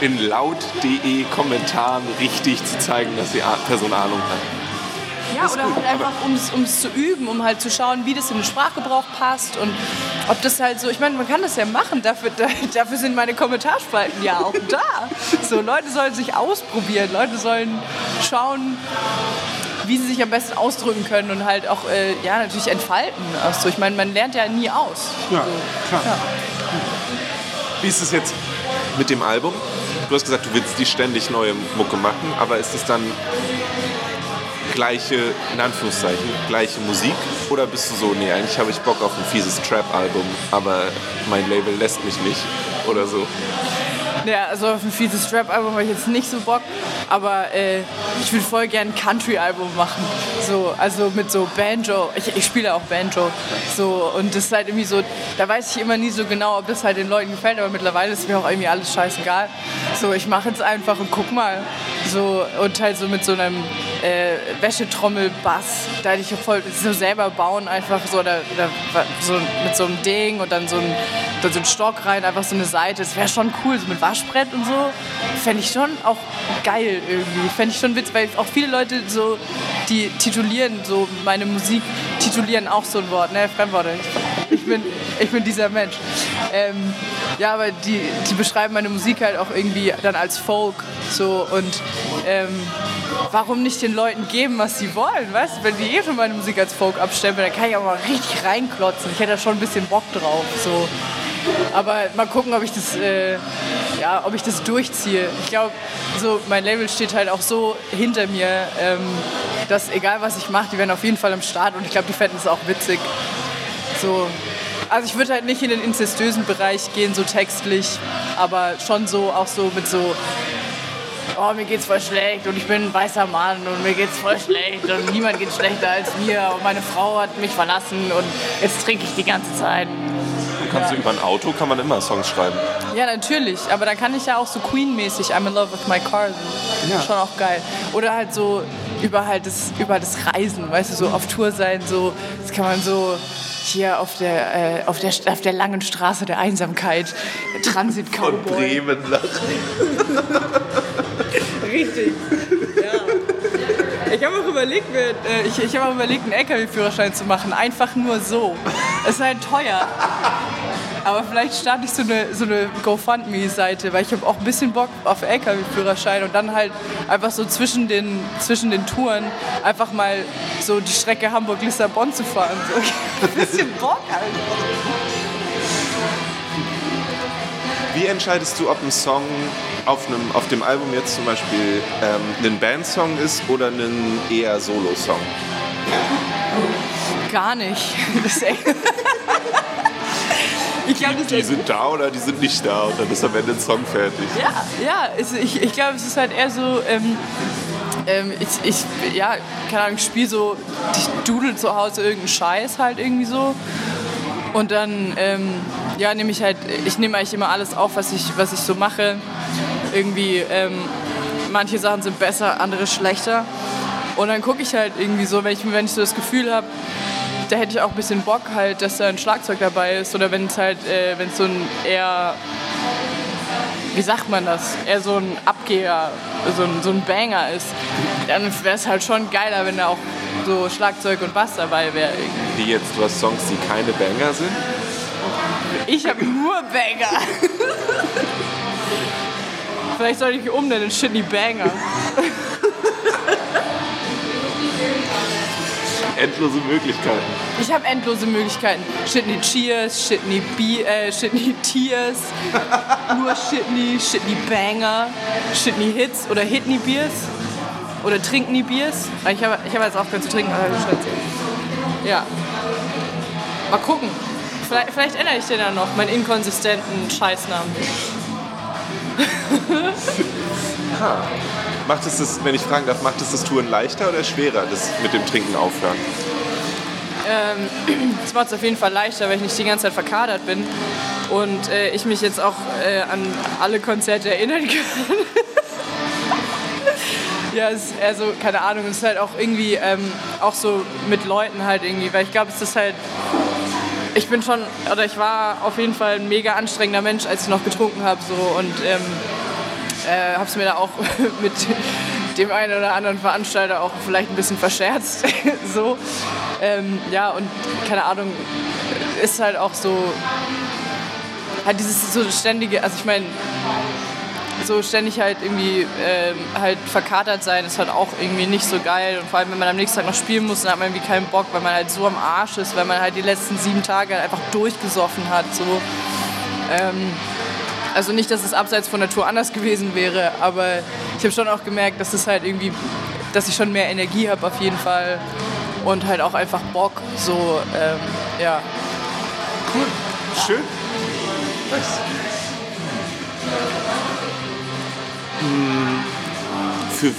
in 0.00 0.18
laut.de 0.18 1.24
Kommentaren 1.34 2.02
richtig 2.20 2.64
zu 2.64 2.78
zeigen, 2.78 3.16
dass 3.16 3.32
die 3.32 3.42
Person 3.66 3.92
Ahnung 3.92 4.20
hat. 4.20 4.55
Ja, 5.34 5.50
oder 5.50 5.64
gut, 5.64 5.76
halt 5.76 5.86
einfach, 5.86 6.12
um 6.24 6.62
es 6.62 6.80
zu 6.80 6.88
üben, 6.88 7.28
um 7.28 7.42
halt 7.42 7.60
zu 7.60 7.70
schauen, 7.70 8.06
wie 8.06 8.14
das 8.14 8.30
in 8.30 8.38
den 8.38 8.44
Sprachgebrauch 8.44 9.04
passt 9.18 9.56
und 9.56 9.74
ob 10.28 10.40
das 10.42 10.60
halt 10.60 10.80
so, 10.80 10.88
ich 10.88 11.00
meine, 11.00 11.16
man 11.16 11.26
kann 11.28 11.42
das 11.42 11.56
ja 11.56 11.64
machen, 11.64 12.02
dafür, 12.02 12.30
dafür 12.74 12.96
sind 12.96 13.14
meine 13.14 13.34
Kommentarspalten 13.34 14.22
ja 14.22 14.38
auch 14.38 14.54
da. 14.68 15.08
So, 15.42 15.60
Leute 15.60 15.90
sollen 15.90 16.14
sich 16.14 16.34
ausprobieren, 16.34 17.10
Leute 17.12 17.38
sollen 17.38 17.78
schauen, 18.28 18.76
wie 19.86 19.98
sie 19.98 20.08
sich 20.08 20.22
am 20.22 20.30
besten 20.30 20.56
ausdrücken 20.56 21.04
können 21.04 21.30
und 21.30 21.44
halt 21.44 21.68
auch, 21.68 21.88
äh, 21.88 22.14
ja, 22.24 22.38
natürlich 22.38 22.68
entfalten. 22.68 23.24
Also, 23.44 23.68
ich 23.68 23.78
meine, 23.78 23.96
man 23.96 24.12
lernt 24.12 24.34
ja 24.34 24.48
nie 24.48 24.68
aus. 24.70 25.10
Ja, 25.30 25.44
so, 25.44 25.88
klar. 25.88 26.02
Ja. 26.04 26.18
Wie 27.82 27.88
ist 27.88 28.02
es 28.02 28.10
jetzt 28.10 28.34
mit 28.98 29.10
dem 29.10 29.22
Album? 29.22 29.54
Du 30.08 30.14
hast 30.14 30.24
gesagt, 30.24 30.46
du 30.46 30.54
willst 30.54 30.78
die 30.78 30.86
ständig 30.86 31.30
neue 31.30 31.54
Mucke 31.76 31.96
machen, 31.96 32.32
aber 32.38 32.58
ist 32.58 32.74
es 32.74 32.84
dann 32.84 33.02
gleiche, 34.76 35.16
in 35.52 35.60
Anführungszeichen, 35.60 36.28
gleiche 36.46 36.78
Musik? 36.80 37.14
Oder 37.50 37.66
bist 37.66 37.90
du 37.90 37.96
so, 37.96 38.14
nee, 38.14 38.30
eigentlich 38.30 38.56
habe 38.58 38.70
ich 38.70 38.78
Bock 38.80 39.02
auf 39.02 39.10
ein 39.18 39.24
fieses 39.24 39.60
Trap-Album, 39.62 40.24
aber 40.52 40.84
mein 41.28 41.48
Label 41.50 41.74
lässt 41.74 42.04
mich 42.04 42.20
nicht 42.20 42.40
oder 42.86 43.06
so? 43.06 43.26
Ja, 44.26 44.46
also 44.46 44.68
auf 44.68 44.82
ein 44.82 44.90
fieses 44.90 45.32
Rap-Album 45.32 45.72
habe 45.72 45.84
ich 45.84 45.90
jetzt 45.90 46.08
nicht 46.08 46.28
so 46.28 46.40
Bock, 46.40 46.62
aber 47.08 47.54
äh, 47.54 47.82
ich 48.20 48.32
würde 48.32 48.44
voll 48.44 48.66
gerne 48.66 48.90
ein 48.90 48.94
Country-Album 48.94 49.76
machen. 49.76 50.02
So, 50.44 50.74
also 50.76 51.12
mit 51.14 51.30
so 51.30 51.48
Banjo. 51.56 52.10
Ich, 52.16 52.36
ich 52.36 52.44
spiele 52.44 52.74
auch 52.74 52.80
Banjo. 52.82 53.30
So, 53.76 54.10
und 54.16 54.34
das 54.34 54.46
ist 54.46 54.52
halt 54.52 54.66
irgendwie 54.66 54.84
so, 54.84 55.02
da 55.38 55.48
weiß 55.48 55.76
ich 55.76 55.82
immer 55.82 55.96
nie 55.96 56.10
so 56.10 56.24
genau, 56.24 56.58
ob 56.58 56.66
das 56.66 56.82
halt 56.82 56.96
den 56.96 57.08
Leuten 57.08 57.30
gefällt, 57.30 57.60
aber 57.60 57.68
mittlerweile 57.68 58.12
ist 58.12 58.28
mir 58.28 58.36
auch 58.38 58.48
irgendwie 58.48 58.66
alles 58.66 58.92
scheißegal. 58.92 59.48
So, 60.00 60.12
ich 60.12 60.26
mache 60.26 60.48
jetzt 60.48 60.62
einfach 60.62 60.98
und 60.98 61.10
guck 61.12 61.30
mal. 61.30 61.62
So, 62.12 62.44
und 62.60 62.80
halt 62.80 62.98
so 62.98 63.06
mit 63.06 63.24
so 63.24 63.32
einem 63.32 63.62
äh, 64.02 64.36
Wäschetrommel-Bass, 64.60 65.86
da 66.02 66.10
hätte 66.10 66.22
ich 66.22 66.38
voll 66.38 66.62
so 66.82 66.92
selber 66.92 67.30
bauen, 67.30 67.68
einfach 67.68 68.00
so, 68.06 68.20
oder, 68.20 68.40
oder 68.54 68.68
so 69.20 69.34
mit 69.64 69.76
so 69.76 69.84
einem 69.84 70.02
Ding 70.02 70.40
und 70.40 70.50
dann 70.52 70.68
so 70.68 70.76
ein, 70.76 70.94
so 71.42 71.58
ein 71.58 71.64
Stock 71.64 72.04
rein, 72.04 72.24
einfach 72.24 72.44
so 72.44 72.54
eine 72.54 72.64
Seite. 72.64 73.02
Das 73.02 73.16
wäre 73.16 73.28
schon 73.28 73.52
cool, 73.64 73.78
so 73.78 73.86
mit 73.86 74.00
Waschbrett 74.00 74.52
und 74.52 74.64
so. 74.64 74.90
Fände 75.42 75.60
ich 75.60 75.70
schon 75.70 75.90
auch 76.04 76.16
geil 76.64 77.00
irgendwie. 77.08 77.48
Fände 77.56 77.74
ich 77.74 77.80
schon 77.80 77.94
witzig, 77.94 78.14
weil 78.14 78.28
auch 78.36 78.46
viele 78.46 78.68
Leute 78.68 79.02
so, 79.08 79.38
die 79.88 80.08
titulieren, 80.18 80.80
so 80.84 81.08
meine 81.24 81.46
Musik 81.46 81.82
titulieren 82.18 82.68
auch 82.68 82.84
so 82.84 82.98
ein 82.98 83.10
Wort, 83.10 83.32
ne, 83.32 83.48
Fremdworte. 83.48 83.90
Ich 84.00 84.25
bin, 84.48 84.82
ich 85.20 85.30
bin 85.30 85.44
dieser 85.44 85.68
Mensch. 85.68 85.94
Ähm, 86.52 86.94
ja, 87.38 87.54
aber 87.54 87.70
die, 87.70 88.00
die 88.30 88.34
beschreiben 88.34 88.74
meine 88.74 88.88
Musik 88.88 89.20
halt 89.20 89.36
auch 89.36 89.50
irgendwie 89.54 89.92
dann 90.02 90.14
als 90.14 90.38
Folk 90.38 90.74
so 91.10 91.46
und 91.50 91.80
ähm, 92.26 92.48
warum 93.30 93.62
nicht 93.62 93.82
den 93.82 93.94
Leuten 93.94 94.28
geben, 94.28 94.58
was 94.58 94.78
sie 94.78 94.94
wollen, 94.94 95.32
weißt 95.32 95.62
Wenn 95.62 95.76
die 95.76 95.96
eh 95.96 96.02
schon 96.02 96.16
meine 96.16 96.34
Musik 96.34 96.58
als 96.58 96.72
Folk 96.72 97.00
abstempeln, 97.00 97.48
dann 97.48 97.56
kann 97.56 97.70
ich 97.70 97.76
auch 97.76 97.84
mal 97.84 97.98
richtig 98.08 98.44
reinklotzen. 98.44 99.10
Ich 99.12 99.20
hätte 99.20 99.32
da 99.32 99.38
schon 99.38 99.54
ein 99.54 99.60
bisschen 99.60 99.86
Bock 99.86 100.04
drauf, 100.12 100.44
so. 100.62 100.88
Aber 101.72 102.06
mal 102.16 102.26
gucken, 102.26 102.52
ob 102.54 102.62
ich 102.62 102.72
das, 102.72 102.96
äh, 102.96 103.34
ja, 104.00 104.24
ob 104.24 104.34
ich 104.34 104.42
das 104.42 104.62
durchziehe. 104.64 105.28
Ich 105.44 105.50
glaube, 105.50 105.72
so 106.20 106.40
mein 106.48 106.64
Label 106.64 106.88
steht 106.88 107.14
halt 107.14 107.28
auch 107.28 107.40
so 107.40 107.76
hinter 107.92 108.26
mir, 108.26 108.48
ähm, 108.80 108.98
dass 109.68 109.90
egal 109.90 110.20
was 110.20 110.36
ich 110.38 110.50
mache, 110.50 110.68
die 110.72 110.78
werden 110.78 110.90
auf 110.90 111.04
jeden 111.04 111.16
Fall 111.16 111.32
am 111.32 111.42
Start 111.42 111.76
und 111.76 111.84
ich 111.84 111.90
glaube, 111.90 112.06
die 112.08 112.12
fänden 112.12 112.38
es 112.38 112.46
auch 112.46 112.58
witzig. 112.66 112.98
So, 114.00 114.26
also 114.88 115.06
ich 115.06 115.16
würde 115.16 115.32
halt 115.32 115.44
nicht 115.44 115.62
in 115.62 115.70
den 115.70 115.82
inzestösen 115.82 116.44
Bereich 116.44 116.92
gehen, 116.94 117.14
so 117.14 117.22
textlich, 117.22 117.98
aber 118.36 118.74
schon 118.84 119.06
so, 119.06 119.32
auch 119.32 119.46
so 119.46 119.70
mit 119.74 119.88
so 119.88 120.14
oh, 121.38 121.52
mir 121.54 121.64
geht's 121.64 121.86
voll 121.86 122.00
schlecht 122.00 122.46
und 122.46 122.56
ich 122.56 122.66
bin 122.66 122.84
ein 122.84 122.94
weißer 122.94 123.26
Mann 123.26 123.58
und 123.66 123.82
mir 123.82 123.94
geht's 123.94 124.18
voll 124.18 124.38
schlecht 124.38 124.84
und 124.84 125.12
niemand 125.12 125.38
geht 125.38 125.52
schlechter 125.52 125.90
als 125.90 126.08
mir 126.24 126.50
und 126.54 126.62
meine 126.62 126.82
Frau 126.82 127.20
hat 127.20 127.36
mich 127.38 127.50
verlassen 127.50 128.10
und 128.10 128.24
jetzt 128.62 128.84
trinke 128.84 129.04
ich 129.04 129.14
die 129.14 129.24
ganze 129.24 129.54
Zeit. 129.56 129.88
Du 129.88 130.72
kannst 130.72 130.92
ja. 130.92 130.98
über 130.98 131.10
ein 131.10 131.20
Auto 131.20 131.52
kann 131.52 131.68
man 131.68 131.78
immer 131.78 132.00
Songs 132.00 132.28
schreiben. 132.28 132.56
Ja, 132.94 133.06
natürlich, 133.06 133.60
aber 133.70 133.86
dann 133.86 133.96
kann 133.96 134.14
ich 134.14 134.26
ja 134.26 134.38
auch 134.38 134.46
so 134.46 134.58
Queen-mäßig 134.60 135.34
I'm 135.34 135.46
in 135.46 135.54
love 135.54 135.72
with 135.72 135.86
my 135.86 136.00
car. 136.00 136.28
Ja. 136.90 137.00
Schon 137.00 137.16
auch 137.16 137.36
geil. 137.36 137.60
Oder 137.92 138.12
halt 138.12 138.34
so 138.34 138.62
über 139.02 139.26
halt 139.26 139.46
das, 139.46 139.72
über 139.78 140.00
das 140.00 140.16
Reisen, 140.26 140.70
weißt 140.70 140.92
du, 140.92 140.96
so 140.96 141.08
auf 141.08 141.26
Tour 141.26 141.52
sein, 141.52 141.80
so, 141.86 142.12
das 142.42 142.52
kann 142.52 142.64
man 142.64 142.80
so 142.80 143.16
hier 143.66 144.00
auf 144.00 144.18
der, 144.18 144.80
äh, 144.80 144.84
auf 144.86 144.98
der, 144.98 145.12
auf 145.26 145.40
der 145.40 145.52
langen 145.52 145.80
Straße 145.80 146.24
der 146.24 146.38
Einsamkeit, 146.38 147.14
Transit 147.62 148.14
Von 148.14 148.42
Bremen 148.42 148.98
nach. 149.10 149.22
Richtig. 151.72 152.12
Ja. 152.76 154.14
Ich 154.14 154.24
habe 154.24 154.36
auch 154.36 154.48
überlegt, 154.48 154.94
äh, 154.94 155.12
ich, 155.46 155.62
ich 155.62 155.76
habe 155.76 155.90
auch 155.90 155.94
überlegt, 155.94 156.24
einen 156.24 156.32
LKW-Führerschein 156.32 157.12
zu 157.12 157.24
machen. 157.24 157.52
Einfach 157.52 157.94
nur 157.96 158.20
so. 158.20 158.56
Es 159.04 159.16
ist 159.16 159.20
halt 159.20 159.38
teuer. 159.42 159.86
Aber 161.06 161.22
vielleicht 161.22 161.54
starte 161.54 161.84
ich 161.84 161.92
so 161.92 162.02
eine, 162.02 162.34
so 162.34 162.42
eine 162.42 162.68
GoFundMe-Seite, 162.82 163.92
weil 163.92 164.02
ich 164.02 164.10
habe 164.10 164.26
auch 164.26 164.38
ein 164.38 164.44
bisschen 164.44 164.72
Bock 164.72 164.88
auf 165.04 165.22
LKW-Führerschein 165.22 166.24
und 166.24 166.34
dann 166.34 166.52
halt 166.52 166.72
einfach 167.06 167.30
so 167.30 167.44
zwischen 167.44 167.86
den, 167.86 168.18
zwischen 168.40 168.72
den 168.72 168.84
Touren 168.86 169.22
einfach 169.62 169.92
mal 169.92 170.16
so 170.60 170.80
die 170.80 170.90
Strecke 170.90 171.30
Hamburg-Lissabon 171.30 172.12
zu 172.12 172.24
fahren. 172.24 172.56
So. 172.68 172.80
Ein 173.24 173.34
bisschen 173.34 173.72
Bock 173.74 174.02
einfach. 174.08 174.56
Wie 177.94 178.06
entscheidest 178.06 178.58
du, 178.58 178.68
ob 178.68 178.82
ein 178.82 178.90
Song 178.90 179.22
auf, 179.86 180.08
einem, 180.08 180.32
auf 180.34 180.48
dem 180.48 180.64
Album 180.64 180.92
jetzt 180.92 181.14
zum 181.14 181.24
Beispiel 181.24 181.82
ähm, 182.02 182.20
ein 182.44 182.58
Bandsong 182.58 183.16
ist 183.18 183.48
oder 183.48 183.68
ein 183.68 184.18
eher 184.28 184.58
Solo-Song? 184.58 185.20
Gar 187.30 187.54
nicht. 187.54 187.94
glaub, 190.98 191.26
die, 191.26 191.42
sind 191.42 191.68
da 191.68 191.88
oder 191.88 192.10
die 192.10 192.18
sind 192.18 192.40
nicht 192.40 192.64
da 192.64 192.82
und 192.82 192.98
dann 192.98 193.10
ist 193.10 193.24
am 193.24 193.34
Ende 193.34 193.52
ein 193.52 193.60
Song 193.60 193.84
fertig. 193.84 194.26
Ja, 194.38 194.64
ja 194.84 195.08
ich, 195.16 195.62
ich 195.62 195.72
glaube, 195.72 195.96
es 195.96 196.06
ist 196.06 196.16
halt 196.16 196.32
eher 196.32 196.50
so, 196.50 196.80
ähm, 196.88 197.16
ähm, 198.06 198.32
ich, 198.38 198.48
ich, 198.68 199.16
ja, 199.16 199.36
keine 199.70 199.84
Ahnung, 199.84 199.98
spiele 199.98 200.28
so, 200.28 200.56
ich 200.96 201.08
dudel 201.24 201.56
zu 201.56 201.74
Hause 201.74 202.02
irgendeinen 202.02 202.28
Scheiß 202.28 202.78
halt 202.78 202.98
irgendwie 202.98 203.24
so. 203.24 203.54
Und 204.52 204.70
dann, 204.70 205.12
ähm, 205.16 205.50
ja, 205.98 206.14
nehme 206.14 206.30
ich 206.30 206.42
halt, 206.42 206.56
ich 206.86 206.98
nehme 206.98 207.18
eigentlich 207.18 207.34
immer 207.34 207.50
alles 207.50 207.76
auf, 207.76 207.96
was 207.96 208.12
ich, 208.12 208.36
was 208.36 208.52
ich 208.52 208.60
so 208.60 208.74
mache. 208.74 209.16
Irgendwie, 209.92 210.38
ähm, 210.38 210.78
manche 211.50 211.78
Sachen 211.78 212.02
sind 212.02 212.18
besser, 212.18 212.60
andere 212.60 212.86
schlechter. 212.86 213.44
Und 214.16 214.28
dann 214.28 214.40
gucke 214.40 214.62
ich 214.62 214.74
halt 214.74 214.92
irgendwie 214.98 215.26
so, 215.26 215.44
wenn 215.44 215.52
ich, 215.52 215.70
wenn 215.70 215.84
ich 215.84 215.92
so 215.92 216.00
das 216.00 216.14
Gefühl 216.14 216.52
habe, 216.54 216.66
da 217.48 217.56
hätte 217.56 217.72
ich 217.72 217.80
auch 217.80 217.90
ein 217.90 217.96
bisschen 217.96 218.22
Bock 218.22 218.42
halt, 218.54 218.82
dass 218.82 218.98
da 218.98 219.08
ein 219.08 219.18
Schlagzeug 219.18 219.58
dabei 219.60 219.96
ist. 219.96 220.14
Oder 220.14 220.30
wenn 220.30 220.46
es 220.46 220.58
halt, 220.58 220.78
äh, 220.86 221.18
wenn 221.18 221.28
es 221.28 221.36
so 221.36 221.44
ein 221.44 221.68
eher 221.84 222.34
wie 223.96 224.02
sagt 224.02 224.28
man 224.28 224.44
das, 224.44 224.76
eher 224.84 225.00
so 225.00 225.16
ein 225.16 225.38
Abgeher, 225.46 226.10
so 226.54 226.64
ein, 226.64 226.82
so 226.82 226.90
ein 226.90 227.02
Banger 227.06 227.50
ist, 227.50 227.68
dann 228.28 228.52
wäre 228.62 228.74
es 228.74 228.86
halt 228.86 229.02
schon 229.02 229.30
geiler, 229.30 229.64
wenn 229.64 229.78
da 229.78 229.86
auch 229.86 229.96
so 230.44 230.68
Schlagzeug 230.68 231.22
und 231.22 231.32
Bass 231.32 231.56
dabei 231.56 231.94
wäre. 231.94 232.12
Wie 232.58 232.72
jetzt, 232.72 232.94
du 232.94 233.02
hast 233.02 233.18
Songs, 233.18 233.40
die 233.48 233.56
keine 233.66 233.92
Banger 233.92 234.34
sind? 234.34 234.50
Ich 235.86 236.06
habe 236.06 236.22
nur 236.26 236.56
Banger. 236.62 237.22
Vielleicht 239.96 240.18
sollte 240.18 240.38
ich 240.40 240.50
umnennen 240.50 240.84
in 240.84 240.90
Shitty 240.90 241.22
Banger. 241.22 241.70
endlose 246.16 246.58
Möglichkeiten. 246.60 247.24
Ich 247.60 247.72
habe 247.72 247.84
endlose 247.86 248.26
Möglichkeiten. 248.26 248.82
Shitney 249.06 249.40
Cheers, 249.40 250.08
Shitney, 250.08 250.40
Be 250.56 250.84
äh, 250.84 251.12
Shitney 251.12 251.54
Tears, 251.62 252.18
nur 253.18 253.34
Shitney, 253.34 253.98
Shitney 254.00 254.36
Banger, 254.48 255.08
Shitney 255.54 255.92
Hits 255.92 256.26
oder 256.30 256.42
Hitney 256.42 256.78
Beers 256.78 257.12
oder 258.04 258.20
Trinkney 258.20 258.62
Beers. 258.62 259.08
Ich 259.30 259.44
habe 259.44 259.58
ich 259.66 259.74
hab 259.74 259.82
jetzt 259.82 259.96
aufgehört 259.96 260.24
zu 260.24 260.30
trinken. 260.30 260.52
Ja. 262.04 262.24
Mal 263.70 263.78
gucken. 263.78 264.08
Vielleicht, 264.68 264.90
vielleicht 264.90 265.16
ändere 265.16 265.36
ich 265.38 265.44
den 265.44 265.58
dann 265.58 265.74
noch, 265.74 265.94
meinen 265.96 266.08
inkonsistenten 266.08 267.10
Scheißnamen. 267.10 267.70
ha. 271.00 271.22
Macht 271.88 272.04
es 272.04 272.18
das, 272.18 272.44
wenn 272.44 272.54
ich 272.54 272.62
fragen 272.62 272.86
darf, 272.86 273.02
macht 273.02 273.20
es 273.20 273.30
das 273.30 273.44
Touren 273.44 273.70
leichter 273.70 274.08
oder 274.08 274.24
schwerer, 274.24 274.64
das 274.68 274.90
mit 275.02 275.12
dem 275.12 275.24
Trinken 275.24 275.54
aufhören? 275.54 275.96
Ähm, 277.28 278.18
es 278.24 278.34
macht 278.34 278.48
es 278.48 278.54
auf 278.54 278.62
jeden 278.62 278.76
Fall 278.76 278.92
leichter, 278.92 279.28
weil 279.28 279.36
ich 279.36 279.42
nicht 279.42 279.56
die 279.56 279.64
ganze 279.64 279.84
Zeit 279.84 279.92
verkadert 279.92 280.44
bin 280.46 280.66
und 281.30 281.68
äh, 281.68 281.90
ich 281.90 282.04
mich 282.04 282.20
jetzt 282.22 282.40
auch 282.40 282.54
äh, 282.84 283.02
an 283.02 283.22
alle 283.60 283.78
Konzerte 283.78 284.34
erinnern 284.34 284.62
kann. 284.66 285.16
ja, 287.54 287.70
es, 287.70 287.92
also 288.04 288.32
keine 288.42 288.62
Ahnung, 288.62 288.84
es 288.90 288.98
ist 288.98 289.04
halt 289.04 289.18
auch 289.18 289.30
irgendwie 289.38 289.74
ähm, 289.74 290.12
auch 290.40 290.54
so 290.54 290.84
mit 291.08 291.24
Leuten 291.24 291.64
halt 291.64 291.84
irgendwie, 291.84 292.12
weil 292.12 292.24
ich 292.24 292.32
glaube, 292.32 292.50
es 292.54 292.60
ist 292.60 292.74
halt 292.74 292.94
ich 294.16 294.28
bin 294.28 294.42
schon, 294.42 294.60
oder 294.90 295.04
ich 295.04 295.18
war 295.18 295.58
auf 295.62 295.78
jeden 295.78 295.94
Fall 295.94 296.16
ein 296.16 296.28
mega 296.28 296.54
anstrengender 296.54 297.02
Mensch, 297.02 297.26
als 297.26 297.42
ich 297.42 297.48
noch 297.48 297.62
getrunken 297.62 298.02
habe 298.02 298.18
so 298.26 298.58
und 298.58 298.74
ähm, 298.84 299.02
äh, 300.06 300.34
habe 300.34 300.46
es 300.46 300.56
mir 300.56 300.64
da 300.64 300.74
auch 300.74 300.90
mit 301.40 301.52
dem 302.38 302.50
einen 302.50 302.76
oder 302.76 302.94
anderen 302.94 303.18
Veranstalter 303.18 303.82
auch 303.82 303.92
vielleicht 304.04 304.30
ein 304.30 304.36
bisschen 304.36 304.58
verscherzt. 304.58 305.24
so. 305.74 305.96
Ähm, 306.60 306.98
ja, 307.10 307.30
und 307.30 307.48
keine 307.88 308.04
Ahnung, 308.04 308.32
ist 309.22 309.40
halt 309.40 309.56
auch 309.56 309.74
so, 309.74 309.96
halt 311.64 311.78
dieses 311.78 312.12
so 312.12 312.24
ständige, 312.30 312.82
also 312.82 312.96
ich 312.98 313.04
meine, 313.04 313.26
so 314.64 314.82
ständig 314.82 315.20
halt 315.20 315.38
irgendwie 315.42 315.86
ähm, 316.02 316.36
halt 316.58 316.78
verkatert 316.86 317.44
sein 317.44 317.66
ist 317.66 317.78
halt 317.78 317.90
auch 317.90 318.08
irgendwie 318.20 318.46
nicht 318.46 318.64
so 318.64 318.80
geil 318.80 319.18
und 319.18 319.28
vor 319.28 319.38
allem 319.38 319.50
wenn 319.52 319.58
man 319.58 319.68
am 319.68 319.76
nächsten 319.76 319.98
Tag 319.98 320.06
noch 320.06 320.14
spielen 320.14 320.46
muss, 320.46 320.62
dann 320.62 320.72
hat 320.72 320.78
man 320.78 320.88
irgendwie 320.88 321.06
keinen 321.06 321.26
Bock, 321.26 321.46
weil 321.52 321.60
man 321.60 321.74
halt 321.74 321.90
so 321.90 322.06
am 322.06 322.16
Arsch 322.16 322.56
ist, 322.58 322.74
weil 322.74 322.86
man 322.86 323.00
halt 323.00 323.16
die 323.16 323.22
letzten 323.22 323.58
sieben 323.58 323.82
Tage 323.82 324.14
halt 324.14 324.24
einfach 324.24 324.40
durchgesoffen 324.52 325.28
hat 325.28 325.44
so. 325.54 325.64
Ähm, 326.72 327.12
also 327.96 328.12
nicht, 328.12 328.30
dass 328.30 328.44
es 328.44 328.52
abseits 328.52 328.88
von 328.88 329.00
der 329.00 329.08
Tour 329.08 329.26
anders 329.26 329.54
gewesen 329.54 329.94
wäre, 329.94 330.32
aber 330.40 330.80
ich 331.16 331.24
habe 331.24 331.32
schon 331.32 331.48
auch 331.48 331.64
gemerkt, 331.64 331.98
dass 331.98 332.12
es 332.12 332.26
halt 332.26 332.44
irgendwie, 332.44 332.70
dass 333.32 333.48
ich 333.48 333.56
schon 333.56 333.72
mehr 333.72 333.88
Energie 333.88 334.28
habe 334.28 334.46
auf 334.46 334.60
jeden 334.60 334.76
Fall 334.76 335.18
und 335.84 336.04
halt 336.06 336.20
auch 336.20 336.34
einfach 336.34 336.60
Bock. 336.74 336.92
So, 337.16 337.60
ähm, 337.74 337.98
ja. 338.38 338.60
Cool. 339.74 339.86
Schön. 340.46 340.62
Nice. 341.70 342.00
Hm, 345.40 346.04
für 346.92 347.12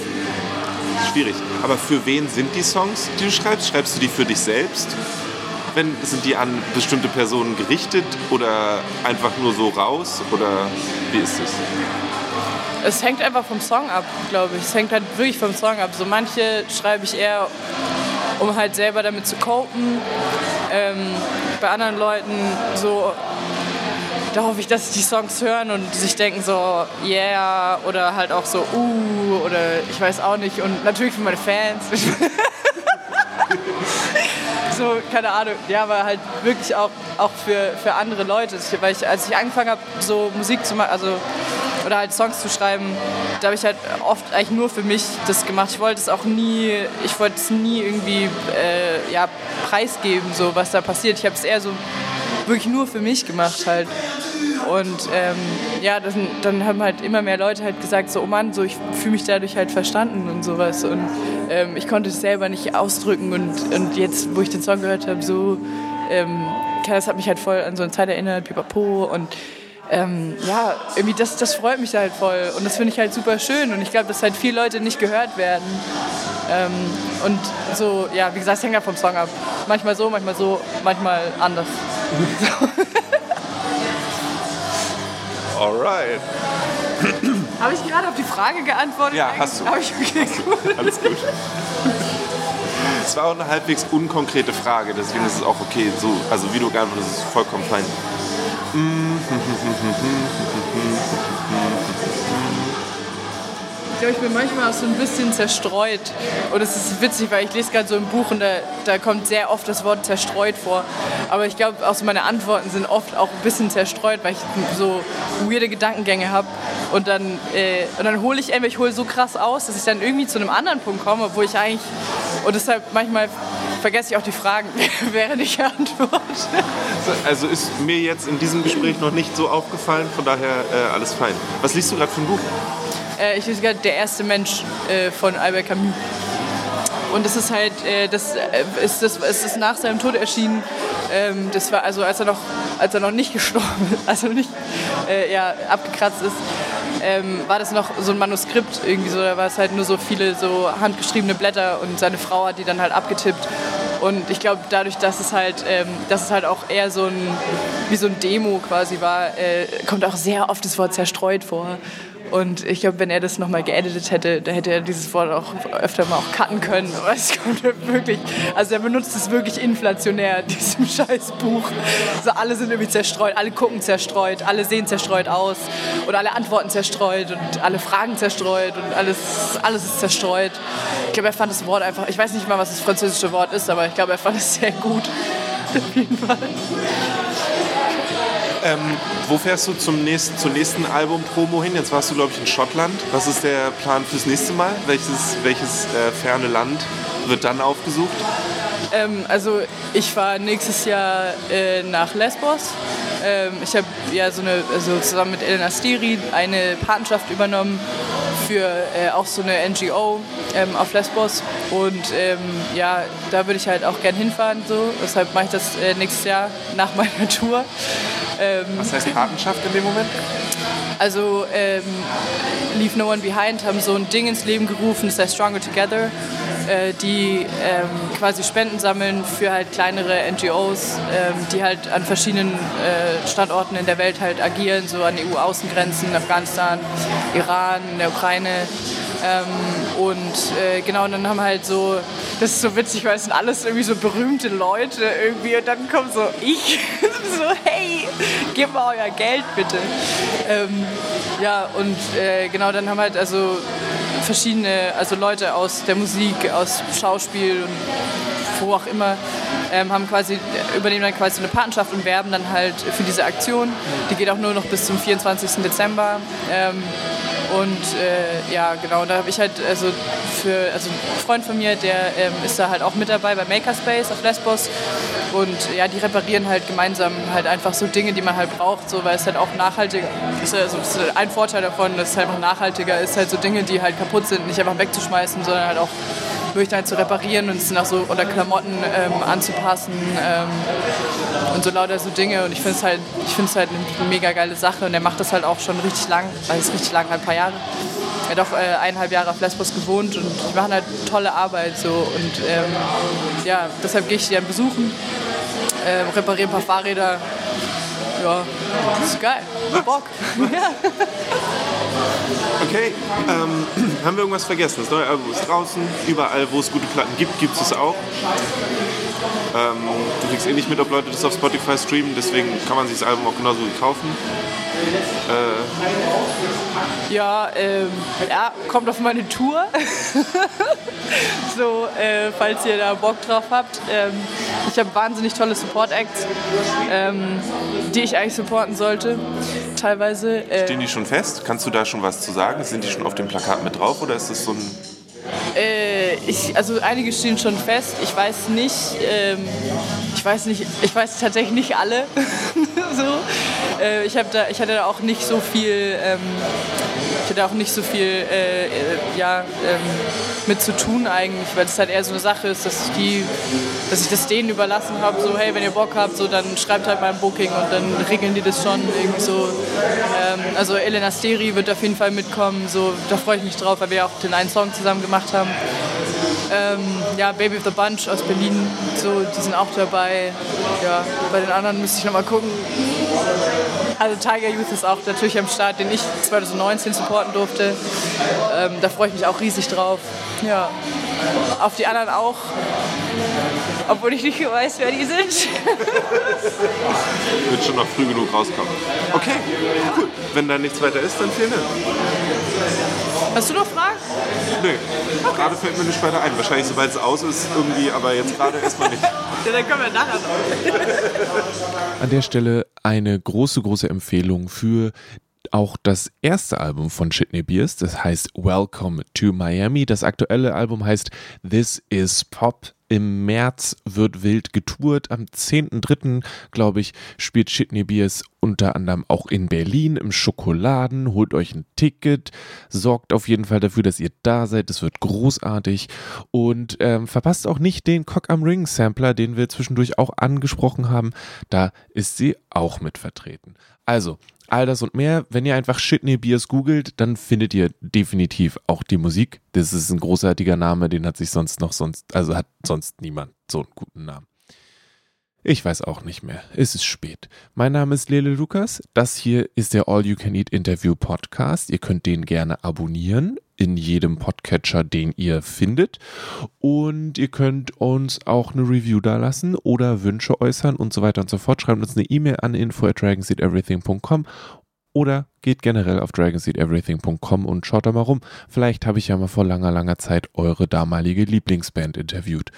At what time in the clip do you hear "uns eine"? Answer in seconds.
471.82-472.06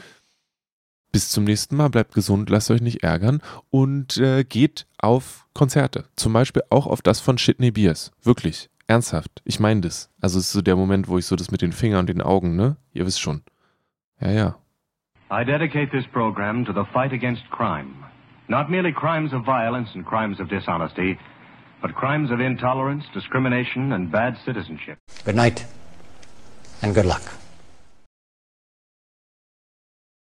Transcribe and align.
Bis 1.11 1.29
zum 1.29 1.43
nächsten 1.45 1.75
Mal, 1.75 1.89
bleibt 1.89 2.13
gesund, 2.13 2.49
lasst 2.49 2.69
euch 2.69 2.81
nicht 2.81 3.03
ärgern 3.03 3.41
und 3.71 4.17
äh, 4.17 4.43
geht 4.43 4.85
auf 4.99 5.47
Konzerte. 5.53 6.05
Zum 6.15 6.33
Beispiel 6.33 6.61
auch 6.69 6.85
auf 6.85 7.01
das 7.01 7.19
von 7.19 7.37
Shitney 7.37 7.71
Beers. 7.71 8.11
Wirklich, 8.21 8.69
ernsthaft. 8.89 9.41
Ich 9.45 9.59
meine 9.59 9.81
das. 9.81 10.09
Also 10.19 10.39
es 10.39 10.47
ist 10.47 10.51
so 10.51 10.61
der 10.61 10.75
Moment, 10.75 11.07
wo 11.07 11.17
ich 11.17 11.25
so 11.25 11.35
das 11.35 11.51
mit 11.51 11.61
den 11.61 11.71
Fingern 11.71 12.01
und 12.01 12.09
den 12.09 12.21
Augen, 12.21 12.55
ne? 12.55 12.75
Ihr 12.91 13.05
wisst 13.05 13.21
schon. 13.21 13.43
Ja, 14.19 14.31
ja. 14.31 14.55
I 15.31 15.45
dedicate 15.45 15.91
this 15.91 16.07
program 16.07 16.65
to 16.65 16.73
the 16.73 16.85
fight 16.91 17.13
against 17.13 17.43
crime. 17.51 17.93
Not 18.47 18.69
merely 18.69 18.91
crimes 18.91 19.31
of 19.31 19.45
violence 19.45 19.91
and 19.93 20.03
crimes 20.03 20.39
of 20.39 20.49
dishonesty, 20.49 21.19
but 21.81 21.93
crimes 21.93 22.31
of 22.31 22.39
intolerance, 22.39 23.05
discrimination 23.13 23.93
and 23.93 24.11
bad 24.11 24.35
citizenship. 24.43 24.97
Good 25.23 25.35
night 25.35 25.65
and 26.81 26.95
good 26.95 27.05
luck. 27.05 27.21